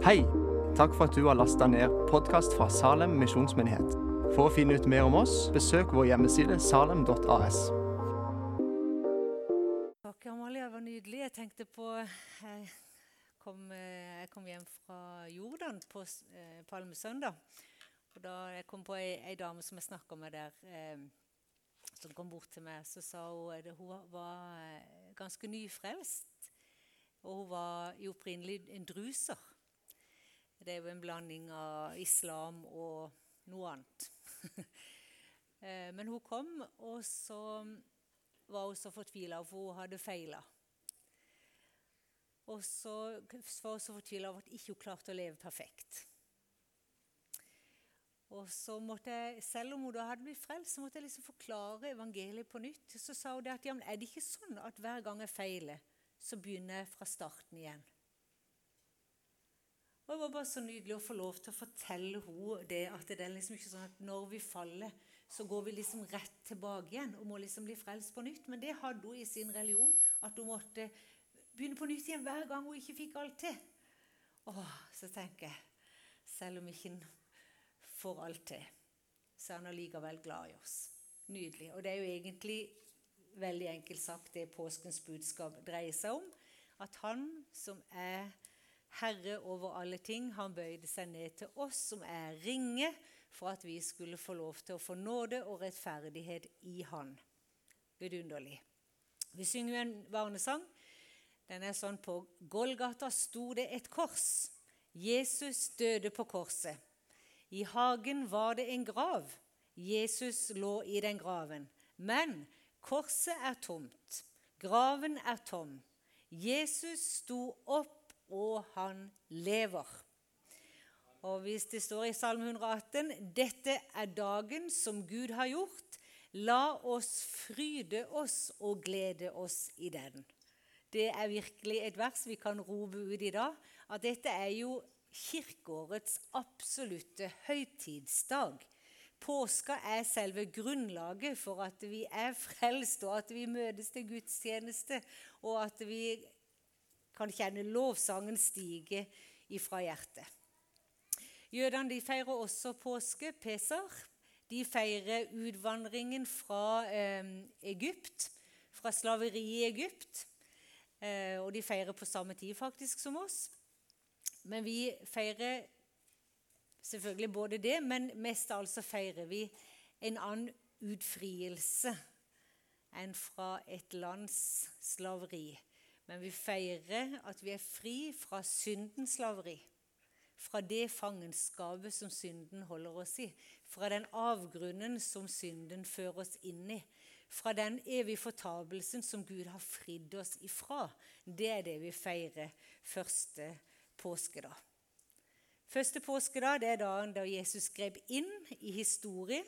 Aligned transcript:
Hei! 0.00 0.22
Takk 0.76 0.94
for 0.96 1.10
at 1.10 1.12
du 1.12 1.26
har 1.26 1.36
lasta 1.36 1.66
ned 1.68 1.92
podkast 2.08 2.54
fra 2.56 2.70
Salem 2.72 3.18
misjonsmyndighet. 3.20 3.90
For 4.32 4.46
å 4.46 4.52
finne 4.54 4.78
ut 4.80 4.86
mer 4.88 5.04
om 5.04 5.18
oss, 5.18 5.34
besøk 5.52 5.92
vår 5.92 6.06
hjemmeside 6.08 6.56
salem.as. 6.56 7.58
Takk, 10.00 10.24
Amalie. 10.32 10.62
Det 10.62 10.70
var 10.72 10.84
nydelig. 10.86 11.20
Jeg 11.26 11.34
tenkte 11.36 11.68
på 11.68 11.90
Jeg 11.98 12.70
kom, 13.44 13.68
eh, 13.76 14.22
jeg 14.22 14.32
kom 14.32 14.48
hjem 14.48 14.64
fra 14.86 15.28
Jordan 15.34 15.82
på 15.92 16.06
eh, 16.06 16.64
palmesøndag. 16.72 17.36
Og 18.16 18.24
da 18.24 18.38
jeg 18.56 18.66
kom 18.72 18.80
på 18.80 18.96
ei, 18.96 19.20
ei 19.28 19.36
dame 19.36 19.60
som 19.60 19.76
jeg 19.76 19.90
snakka 19.90 20.16
med 20.16 20.32
der, 20.32 20.56
eh, 20.64 20.96
som 22.00 22.16
kom 22.16 22.32
bort 22.32 22.48
til 22.56 22.64
meg, 22.64 22.88
så 22.88 23.04
sa 23.04 23.28
hun 23.28 23.52
at 23.52 23.68
hun 23.76 24.00
var 24.16 24.64
eh, 24.64 25.12
ganske 25.12 25.44
nyfrelst. 25.44 26.52
Og 27.20 27.42
hun 27.42 27.48
var 27.52 28.00
i 28.00 28.08
opprinnelig 28.08 28.62
en 28.72 28.88
druser. 28.88 29.49
Det 30.60 30.74
er 30.74 30.82
jo 30.82 30.90
en 30.92 31.00
blanding 31.00 31.48
av 31.56 31.96
islam 32.00 32.64
og 32.68 33.10
noe 33.52 33.76
annet. 33.76 34.10
Eh, 35.60 35.90
men 35.92 36.08
hun 36.08 36.22
kom, 36.24 36.46
og 36.88 37.02
så 37.04 37.36
var 38.48 38.70
hun 38.70 38.78
så 38.80 38.88
fortvila, 38.94 39.42
for 39.44 39.66
hun 39.66 39.76
hadde 39.76 39.98
feila. 40.00 40.38
Og 42.48 42.64
så 42.64 42.94
var 43.20 43.34
hun 43.36 43.44
så 43.84 43.92
fortvila 43.92 44.30
over 44.30 44.40
at 44.40 44.48
ikke 44.56 44.72
hun 44.72 44.80
klarte 44.80 45.12
å 45.12 45.18
leve 45.18 45.36
perfekt. 45.36 46.00
Og 48.30 48.48
så 48.54 48.78
måtte 48.80 49.10
jeg, 49.10 49.42
Selv 49.42 49.74
om 49.74 49.84
hun 49.84 49.94
da 49.94 50.08
hadde 50.08 50.24
blitt 50.24 50.40
frelst, 50.40 50.74
så 50.74 50.80
måtte 50.80 50.96
jeg 50.96 51.10
liksom 51.10 51.28
forklare 51.28 51.92
evangeliet 51.92 52.48
på 52.48 52.62
nytt. 52.62 52.96
Så 52.96 53.14
sa 53.14 53.34
hun 53.34 53.44
det 53.44 53.52
at 53.58 53.66
ja, 53.66 53.74
men 53.74 53.84
er 53.84 53.98
det 53.98 54.08
ikke 54.08 54.24
sånn 54.24 54.60
at 54.62 54.78
hver 54.78 55.04
gang 55.04 55.20
jeg 55.20 55.34
feiler, 55.34 55.88
så 56.16 56.40
begynner 56.40 56.80
jeg 56.80 56.92
fra 56.94 57.08
starten 57.08 57.58
igjen? 57.58 57.89
Og 60.10 60.16
Det 60.16 60.22
var 60.24 60.32
bare 60.34 60.46
så 60.50 60.60
nydelig 60.64 60.94
å 60.96 61.02
få 61.04 61.14
lov 61.14 61.36
til 61.38 61.52
å 61.52 61.54
fortelle 61.54 62.18
henne 62.24 62.54
det 62.66 62.80
at 62.90 63.10
det 63.12 63.22
er 63.22 63.30
liksom 63.30 63.54
ikke 63.54 63.68
sånn 63.70 63.84
at 63.86 64.00
når 64.02 64.24
vi 64.32 64.40
faller, 64.42 64.96
så 65.30 65.44
går 65.46 65.62
vi 65.68 65.74
liksom 65.76 66.02
rett 66.10 66.40
tilbake 66.48 66.96
igjen 66.96 67.12
og 67.20 67.28
må 67.30 67.38
liksom 67.38 67.68
bli 67.68 67.76
frelst 67.78 68.10
på 68.16 68.24
nytt. 68.26 68.48
Men 68.50 68.58
det 68.58 68.74
hadde 68.80 69.06
hun 69.06 69.20
i 69.20 69.28
sin 69.28 69.52
religion, 69.54 69.94
at 70.26 70.34
hun 70.34 70.48
måtte 70.48 70.88
begynne 71.54 71.78
på 71.78 71.86
nytt 71.86 72.10
igjen 72.10 72.26
hver 72.26 72.48
gang 72.50 72.66
hun 72.66 72.80
ikke 72.80 72.96
fikk 73.04 73.20
alt 73.22 73.38
til. 73.44 73.62
Åh, 74.50 74.74
Så 74.98 75.12
tenker 75.14 75.46
jeg, 75.46 75.62
selv 76.26 76.58
om 76.58 76.74
ikke 76.74 76.90
en 76.90 77.00
får 78.00 78.26
alt 78.26 78.44
til, 78.50 78.66
så 79.38 79.52
er 79.52 79.62
han 79.62 79.70
allikevel 79.70 80.18
glad 80.26 80.50
i 80.50 80.58
oss. 80.58 80.76
Nydelig. 81.30 81.70
Og 81.76 81.86
det 81.86 81.94
er 81.94 82.02
jo 82.02 82.10
egentlig 82.16 82.60
veldig 83.38 83.70
enkelt 83.76 84.02
sagt 84.02 84.34
det 84.34 84.50
påskens 84.58 85.04
budskap 85.06 85.62
dreier 85.62 85.94
seg 85.94 86.18
om. 86.18 86.30
At 86.82 86.98
han 87.06 87.28
som 87.54 87.78
er 87.94 88.26
Herre 88.98 89.38
over 89.38 89.76
alle 89.78 89.98
ting, 90.02 90.32
han 90.34 90.54
bøyde 90.54 90.88
seg 90.90 91.08
ned 91.12 91.36
til 91.38 91.62
oss 91.62 91.78
som 91.92 92.02
er 92.02 92.36
ringe, 92.44 92.90
for 93.30 93.52
at 93.52 93.64
vi 93.64 93.78
skulle 93.80 94.18
få 94.18 94.34
lov 94.34 94.58
til 94.66 94.74
å 94.74 94.82
få 94.82 94.96
nåde 94.98 95.44
og 95.46 95.60
rettferdighet 95.62 96.48
i 96.66 96.80
Han. 96.90 97.12
Vidunderlig. 98.00 98.58
Vi 99.32 99.44
synger 99.46 99.74
jo 99.74 99.80
en 99.80 99.92
barnesang. 100.10 100.64
Den 101.50 101.62
er 101.66 101.76
sånn 101.76 101.98
på 102.02 102.16
Golgata 102.50 103.10
sto 103.14 103.52
det 103.54 103.68
et 103.74 103.86
kors. 103.90 104.50
Jesus 104.92 105.68
døde 105.78 106.10
på 106.10 106.26
korset. 106.26 106.78
I 107.50 107.62
hagen 107.66 108.26
var 108.30 108.56
det 108.58 108.68
en 108.70 108.84
grav. 108.86 109.30
Jesus 109.74 110.50
lå 110.54 110.80
i 110.82 111.00
den 111.02 111.18
graven. 111.18 111.68
Men 111.96 112.44
korset 112.80 113.38
er 113.46 113.58
tomt. 113.62 114.24
Graven 114.58 115.18
er 115.26 115.38
tom. 115.46 115.78
Jesus 116.30 117.02
sto 117.20 117.48
opp 117.66 117.99
og 118.30 118.64
han 118.74 119.08
lever. 119.28 119.86
Og 121.28 121.42
hvis 121.44 121.66
det 121.68 121.82
står 121.84 122.08
i 122.08 122.16
Salme 122.16 122.48
118 122.48 123.32
dette 123.36 123.76
er 123.76 124.12
dagen 124.16 124.70
som 124.72 125.02
Gud 125.06 125.34
har 125.36 125.50
gjort, 125.50 125.98
la 126.32 126.78
oss 126.86 127.24
fryde 127.28 128.06
oss 128.16 128.52
og 128.60 128.80
glede 128.86 129.32
oss 129.36 129.66
i 129.76 129.90
den. 129.92 130.24
Det 130.90 131.10
er 131.10 131.30
virkelig 131.30 131.82
et 131.84 131.98
vers 131.98 132.24
vi 132.26 132.38
kan 132.40 132.60
rope 132.60 132.98
ut 132.98 133.22
i 133.22 133.34
dag. 133.34 133.54
At 133.90 134.02
dette 134.02 134.32
er 134.32 134.50
jo 134.54 134.80
kirkeårets 135.10 136.18
absolutte 136.38 137.30
høytidsdag. 137.46 138.58
Påska 139.20 139.76
er 139.84 140.02
selve 140.08 140.46
grunnlaget 140.48 141.36
for 141.38 141.60
at 141.62 141.82
vi 141.84 142.06
er 142.08 142.32
frelst, 142.38 143.04
og 143.04 143.18
at 143.18 143.34
vi 143.34 143.44
møtes 143.50 143.90
til 143.92 144.06
gudstjeneste, 144.08 145.02
og 145.42 145.60
at 145.66 145.82
vi 145.84 146.16
kan 147.20 147.32
kjenne 147.32 147.66
lovsangen 147.68 148.38
stige 148.40 149.04
ifra 149.52 149.82
hjertet. 149.84 150.24
Jødene 151.52 152.00
feirer 152.00 152.32
også 152.32 152.72
påske, 152.78 153.32
Pesar. 153.32 153.90
De 154.50 154.64
feirer 154.64 155.28
utvandringen 155.34 156.24
fra 156.26 156.86
eh, 156.90 157.26
Egypt, 157.62 158.30
fra 158.72 158.92
slaveri 158.94 159.42
i 159.58 159.64
Egypt. 159.66 160.26
Eh, 161.00 161.38
og 161.42 161.52
de 161.54 161.62
feirer 161.62 161.92
på 161.92 162.08
samme 162.08 162.34
tid 162.34 162.54
faktisk 162.54 162.98
som 162.98 163.18
oss. 163.20 163.50
Men 164.44 164.64
vi 164.64 164.92
feirer 165.04 165.66
selvfølgelig 166.82 167.32
både 167.32 167.58
det, 167.58 167.82
men 167.82 168.10
mest 168.14 168.50
altså 168.50 168.82
feirer 168.82 169.26
vi 169.30 169.44
en 170.00 170.18
annen 170.18 170.50
utfrielse 170.80 171.92
enn 172.96 173.12
fra 173.14 173.58
et 173.68 173.94
lands 173.94 174.38
slaveri. 174.82 175.58
Men 176.10 176.18
vi 176.18 176.30
feirer 176.34 177.20
at 177.30 177.38
vi 177.44 177.52
er 177.54 177.62
fri 177.62 178.10
fra 178.18 178.40
syndens 178.42 179.12
slaveri. 179.20 179.54
Fra 180.40 180.58
det 180.64 180.88
fangenskapet 180.90 181.94
som 181.94 182.10
synden 182.10 182.64
holder 182.66 182.96
oss 182.98 183.12
i. 183.22 183.28
Fra 183.70 183.92
den 183.92 184.08
avgrunnen 184.10 184.96
som 185.00 185.28
synden 185.30 185.84
fører 185.86 186.18
oss 186.24 186.34
inn 186.42 186.64
i. 186.74 186.80
Fra 187.30 187.52
den 187.54 187.78
evige 187.86 188.18
fortapelsen 188.24 189.04
som 189.06 189.22
Gud 189.28 189.46
har 189.52 189.62
fridd 189.62 190.16
oss 190.18 190.34
ifra. 190.42 190.88
Det 191.22 191.52
er 191.52 191.62
det 191.68 191.76
vi 191.84 191.92
feirer 191.94 192.50
første 192.82 193.46
påskedag. 194.00 194.56
Første 195.70 196.02
påskedag 196.02 196.58
det 196.64 196.72
er 196.72 196.82
dagen 196.82 197.14
da 197.14 197.22
Jesus 197.28 197.70
grep 197.70 198.00
inn 198.10 198.32
i 198.58 198.74
historien 198.80 199.46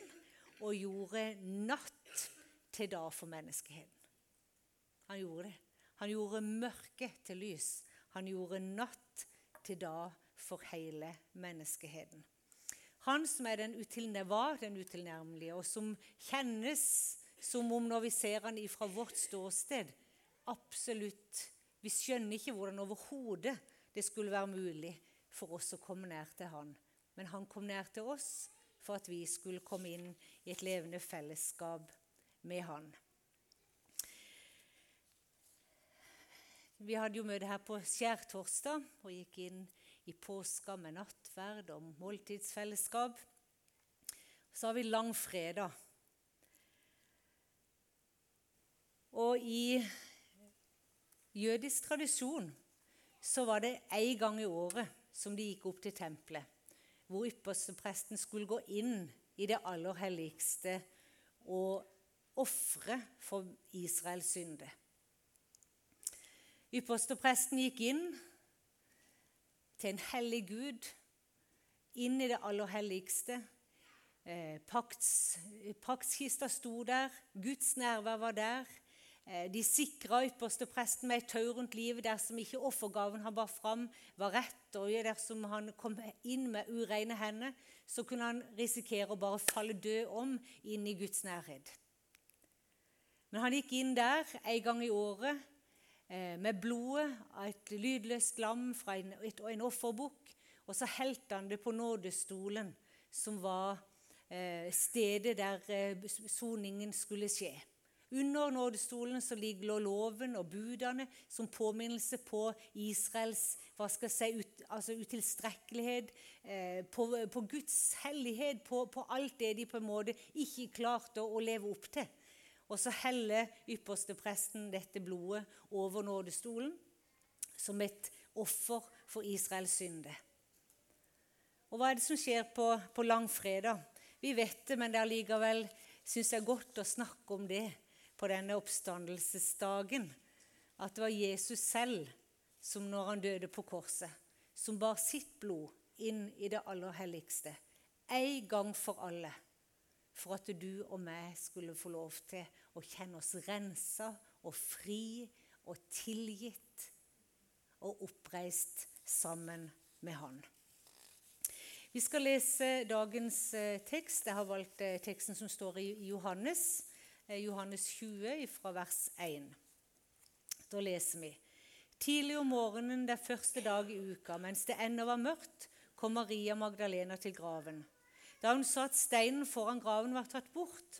og 0.61 0.79
gjorde 0.79 1.25
natt 1.43 2.23
til 2.71 2.87
dag 2.95 3.11
for 3.11 3.27
menneskeheten. 3.27 4.15
Han 5.11 5.19
gjorde 5.19 5.49
det. 5.49 5.72
Han 6.03 6.11
gjorde 6.11 6.41
mørke 6.43 7.07
til 7.23 7.37
lys. 7.39 7.67
Han 8.11 8.27
gjorde 8.27 8.57
natt 8.59 9.21
til 9.63 9.77
dag 9.79 10.11
for 10.35 10.59
hele 10.73 11.13
menneskeheten. 11.39 12.19
Han 13.07 13.23
som 13.27 13.47
er 13.47 13.61
den 13.61 14.17
var 14.27 14.57
den 14.59 14.75
utilnærmelige, 14.77 15.55
og 15.55 15.63
som 15.65 15.93
kjennes 16.27 16.83
som 17.39 17.71
om 17.71 17.87
når 17.87 18.01
vi 18.03 18.09
ser 18.09 18.43
han 18.43 18.59
fra 18.67 18.87
vårt 18.87 19.15
ståsted 19.15 19.93
absolutt, 20.51 21.49
Vi 21.79 21.89
skjønner 21.89 22.35
ikke 22.35 22.53
hvordan 22.55 22.79
overhodet 22.79 23.55
det 23.95 24.03
skulle 24.03 24.31
være 24.31 24.47
mulig 24.47 24.93
for 25.31 25.55
oss 25.55 25.73
å 25.75 25.79
komme 25.83 26.07
nær 26.07 26.27
til 26.35 26.47
han. 26.47 26.75
Men 27.15 27.27
han 27.27 27.45
kom 27.45 27.63
nær 27.67 27.87
til 27.91 28.07
oss 28.11 28.49
for 28.79 28.95
at 28.95 29.07
vi 29.07 29.25
skulle 29.27 29.63
komme 29.63 29.91
inn 29.91 30.11
i 30.43 30.51
et 30.51 30.63
levende 30.63 30.99
fellesskap 30.99 31.91
med 32.47 32.63
han. 32.63 32.87
Vi 36.83 36.97
hadde 36.99 37.15
jo 37.15 37.23
møte 37.23 37.47
her 37.47 37.61
på 37.63 37.77
skjærtorsdag 37.87 38.81
og 39.05 39.11
gikk 39.13 39.37
inn 39.45 39.61
i 40.11 40.13
påska 40.19 40.75
med 40.75 40.97
nattverd 40.97 41.69
og 41.71 41.85
måltidsfellesskap. 42.01 43.15
Så 44.51 44.67
har 44.67 44.75
vi 44.75 44.83
langfredag. 44.89 45.71
Og 49.15 49.39
i 49.39 49.79
jødisk 51.39 51.87
tradisjon 51.87 52.51
så 53.21 53.47
var 53.47 53.63
det 53.63 53.77
én 53.95 54.19
gang 54.19 54.43
i 54.43 54.49
året 54.49 54.91
som 55.15 55.39
de 55.39 55.47
gikk 55.53 55.69
opp 55.71 55.81
til 55.85 55.95
tempelet, 55.95 56.43
hvor 57.07 57.23
ypperstepresten 57.29 58.19
skulle 58.19 58.49
gå 58.49 58.59
inn 58.75 59.05
i 59.39 59.47
det 59.47 59.63
aller 59.63 60.03
helligste 60.03 60.81
og 61.47 61.79
ofre 62.43 62.99
for 63.23 63.47
Israels 63.71 64.35
synder. 64.35 64.82
Ypperstepresten 66.73 67.59
gikk 67.61 67.83
inn 67.85 67.99
til 69.77 69.91
en 69.91 69.99
hellig 70.09 70.39
Gud, 70.49 70.87
inn 72.01 72.15
i 72.17 72.29
det 72.31 72.39
aller 72.41 72.71
helligste. 72.71 73.37
Eh, 74.25 74.57
Paktskista 75.83 76.49
sto 76.49 76.79
der, 76.87 77.13
Guds 77.37 77.75
nærvær 77.77 78.17
var 78.23 78.33
der. 78.33 78.73
Eh, 79.27 79.45
de 79.53 79.61
sikra 79.61 80.23
ypperstepresten 80.25 81.13
med 81.13 81.21
et 81.21 81.29
tau 81.35 81.53
rundt 81.53 81.77
livet 81.77 82.07
dersom 82.07 82.41
ikke 82.41 82.65
offergaven 82.65 83.21
han 83.21 83.37
bar 83.37 83.53
fram, 83.53 83.85
var 84.17 84.33
rett. 84.39 84.65
Og 84.73 84.89
dersom 85.05 85.45
han 85.53 85.69
kom 85.77 85.99
inn 86.25 86.49
med 86.57 86.73
ureine 86.73 87.21
hender, 87.21 87.53
så 87.85 88.01
kunne 88.01 88.31
han 88.31 88.43
risikere 88.57 89.13
å 89.13 89.21
bare 89.21 89.45
falle 89.45 89.77
død 89.77 90.09
om 90.09 90.39
inn 90.65 90.89
i 90.89 90.97
Guds 90.97 91.21
nærhet. 91.21 91.69
Men 93.29 93.45
han 93.45 93.61
gikk 93.61 93.77
inn 93.77 93.93
der 93.93 94.25
en 94.41 94.63
gang 94.65 94.81
i 94.81 94.89
året 94.89 95.52
med 96.07 96.59
blodet 96.61 97.09
av 97.39 97.47
et 97.47 97.71
lydløst 97.73 98.37
lam 98.43 98.67
fra 98.77 98.97
en, 98.99 99.13
et, 99.25 99.39
en 99.49 99.63
offerbukk, 99.65 100.33
og 100.67 100.75
så 100.77 100.87
helte 100.99 101.35
han 101.39 101.49
det 101.49 101.61
på 101.63 101.73
nådestolen, 101.73 102.69
som 103.09 103.39
var 103.41 103.79
eh, 104.29 104.71
stedet 104.73 105.37
der 105.37 105.61
eh, 105.71 106.09
soningen 106.27 106.93
skulle 106.93 107.29
skje. 107.31 107.53
Under 108.13 108.51
nådestolen 108.53 109.21
så 109.21 109.35
ligger 109.35 109.79
loven 109.81 110.35
og 110.37 110.49
budene 110.49 111.07
som 111.29 111.47
påminnelse 111.49 112.19
på 112.21 112.51
Israels 112.77 113.57
hva 113.73 113.87
skal 113.89 114.05
jeg 114.05 114.13
si, 114.13 114.27
ut, 114.37 114.61
altså 114.69 114.93
utilstrekkelighet, 114.93 116.11
eh, 116.43 116.83
på, 116.85 117.07
på, 117.33 117.41
Guds 117.49 117.95
hellighet, 118.03 118.61
på, 118.67 118.85
på, 118.85 119.05
alt 119.09 119.39
det 119.39 119.55
de 119.57 119.65
på 119.65 119.79
en 119.81 119.87
måte 119.87 120.13
ikke 120.33 120.69
klarte 120.75 121.23
å, 121.23 121.31
å 121.33 121.41
leve 121.41 121.71
opp 121.71 121.89
til. 121.89 122.05
Og 122.71 122.79
så 122.79 122.93
heller 123.03 123.49
ypperstepresten 123.69 124.69
dette 124.73 125.01
blodet 125.03 125.43
over 125.75 126.05
nådestolen 126.05 126.71
som 127.57 127.81
et 127.83 128.09
offer 128.39 128.85
for 129.09 129.25
Israels 129.27 129.75
synde. 129.81 130.13
Og 131.73 131.79
hva 131.79 131.91
er 131.91 131.97
det 131.97 132.05
som 132.05 132.17
skjer 132.19 132.45
på, 132.55 132.67
på 132.93 133.05
langfredag? 133.05 133.81
Vi 134.21 134.33
vet 134.37 134.61
det, 134.69 134.77
men 134.79 134.93
det 134.93 135.01
er 135.01 135.09
likevel 135.09 135.65
syns 136.03 136.33
jeg 136.35 136.45
godt 136.45 136.81
å 136.81 136.87
snakke 136.87 137.35
om 137.35 137.47
det 137.49 137.65
på 138.19 138.29
denne 138.31 138.55
oppstandelsesdagen 138.59 140.05
at 140.83 140.95
det 140.95 141.03
var 141.03 141.13
Jesus 141.13 141.63
selv 141.63 142.09
som 142.63 142.85
når 142.91 143.09
han 143.09 143.23
døde 143.23 143.49
på 143.51 143.65
korset, 143.67 144.09
som 144.55 144.79
bar 144.79 144.99
sitt 145.01 145.35
blod 145.41 145.71
inn 146.03 146.25
i 146.39 146.49
det 146.51 146.63
aller 146.69 146.95
helligste, 146.97 147.51
en 148.07 148.47
gang 148.47 148.71
for 148.77 149.01
alle, 149.03 149.31
for 150.13 150.37
at 150.37 150.49
du 150.59 150.83
og 150.87 150.99
meg 151.01 151.33
skulle 151.39 151.75
få 151.77 151.91
lov 151.93 152.15
til 152.29 152.45
å 152.77 152.83
kjenne 152.85 153.19
oss 153.19 153.33
rensa 153.47 154.11
og 154.43 154.55
fri 154.55 155.25
og 155.69 155.79
tilgitt 155.93 156.89
og 157.83 158.03
oppreist 158.05 158.87
sammen 159.05 159.67
med 160.03 160.19
Han. 160.19 160.39
Vi 161.93 162.01
skal 162.01 162.25
lese 162.25 162.87
dagens 162.89 163.37
eh, 163.53 163.81
tekst. 163.85 164.25
Jeg 164.25 164.37
har 164.37 164.47
valgt 164.49 164.81
eh, 164.81 164.97
teksten 165.03 165.37
som 165.37 165.51
står 165.51 165.77
i 165.83 165.89
Johannes 166.07 166.81
Eh, 167.27 167.37
Johannes 167.37 167.87
20 167.87 168.47
fra 168.47 168.71
vers 168.71 169.09
1. 169.17 169.55
Da 170.69 170.79
leser 170.79 171.19
vi 171.19 171.31
Tidlig 171.97 172.35
om 172.37 172.49
morgenen 172.51 173.05
den 173.07 173.17
første 173.17 173.61
dag 173.63 173.87
i 173.91 173.95
uka, 174.11 174.35
mens 174.37 174.65
det 174.67 174.75
ennå 174.81 175.05
var 175.07 175.21
mørkt, 175.21 175.69
kom 175.95 176.17
Maria 176.17 176.55
Magdalena 176.55 177.15
til 177.15 177.31
graven. 177.37 177.79
Da 178.43 178.51
hun 178.53 178.65
så 178.67 178.89
at 178.89 178.97
steinen 178.99 179.47
foran 179.47 179.79
graven 179.79 180.13
var 180.13 180.27
tatt 180.27 180.49
bort, 180.51 180.99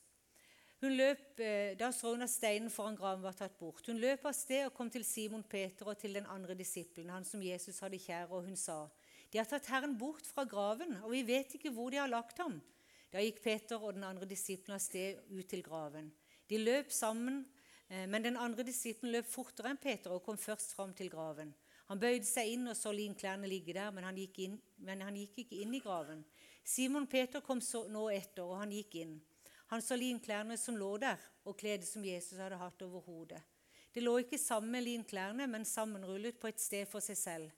hun 0.84 0.98
løp, 1.00 1.40
eh, 1.40 1.78
da 1.80 1.92
så 1.96 2.12
hun 2.12 2.26
at 2.26 2.32
steinen 2.32 2.72
foran 2.72 2.96
graven 3.00 3.24
var 3.24 3.36
tatt 3.40 3.54
bort. 3.60 3.86
Hun 3.88 4.02
løp 4.04 4.26
av 4.28 4.34
sted 4.36 4.66
og 4.66 4.74
kom 4.76 4.90
til 4.92 5.06
Simon 5.08 5.44
Peter 5.44 5.88
og 5.88 5.96
til 6.00 6.18
den 6.18 6.26
andre 6.28 6.58
disippelen, 6.60 7.12
han 7.14 7.24
som 7.24 7.44
Jesus 7.44 7.80
hadde 7.80 8.02
kjær, 8.04 8.32
og 8.32 8.44
hun 8.50 8.58
sa, 8.60 8.90
De 9.32 9.40
har 9.40 9.48
tatt 9.48 9.70
Herren 9.72 9.96
bort 9.98 10.28
fra 10.28 10.44
graven, 10.44 10.98
og 11.04 11.12
vi 11.12 11.24
vet 11.24 11.56
ikke 11.56 11.72
hvor 11.72 11.90
de 11.90 11.98
har 11.98 12.12
lagt 12.12 12.38
ham. 12.38 12.60
Da 13.14 13.24
gikk 13.24 13.40
Peter 13.44 13.80
og 13.80 13.96
den 13.96 14.04
andre 14.04 14.28
disippelen 14.28 14.76
av 14.76 14.84
sted 14.84 15.24
ut 15.32 15.48
til 15.48 15.64
graven. 15.64 16.12
De 16.50 16.60
løp 16.60 16.92
sammen, 16.92 17.46
eh, 17.90 18.06
men 18.06 18.24
den 18.24 18.38
andre 18.38 18.64
disippelen 18.68 19.14
løp 19.14 19.26
fortere 19.26 19.72
enn 19.72 19.80
Peter 19.80 20.12
og 20.12 20.24
kom 20.24 20.38
først 20.38 20.76
fram 20.76 20.94
til 20.94 21.10
graven. 21.10 21.54
Han 21.88 22.00
bøyde 22.00 22.28
seg 22.28 22.54
inn 22.58 22.68
og 22.68 22.76
så 22.76 22.92
linklærne 22.92 23.48
ligge 23.48 23.74
der, 23.74 23.92
men 23.92 24.04
han, 24.04 24.18
inn, 24.18 24.60
men 24.78 25.02
han 25.02 25.16
gikk 25.16 25.46
ikke 25.46 25.62
inn 25.64 25.74
i 25.74 25.82
graven. 25.84 26.24
Simon 26.64 27.08
Peter 27.08 27.42
kom 27.44 27.62
så, 27.62 27.86
nå 27.92 28.08
etter, 28.14 28.44
og 28.48 28.62
han 28.62 28.72
gikk 28.72 28.96
inn. 29.04 29.18
Han 29.74 29.82
så 29.84 29.98
linklærne 30.00 30.58
som 30.58 30.78
lå 30.80 30.96
der, 31.02 31.20
og 31.44 31.58
kledet 31.60 31.88
som 31.90 32.06
Jesus 32.06 32.40
hadde 32.40 32.60
hatt 32.62 32.82
over 32.86 33.04
hodet. 33.08 33.42
Det 33.94 34.02
lå 34.02 34.16
ikke 34.24 34.40
sammen 34.42 34.72
med 34.72 34.86
linklærne, 34.88 35.48
men 35.48 35.66
sammenrullet 35.66 36.40
på 36.40 36.50
et 36.50 36.62
sted 36.62 36.88
for 36.90 37.04
seg 37.04 37.20
selv. 37.20 37.52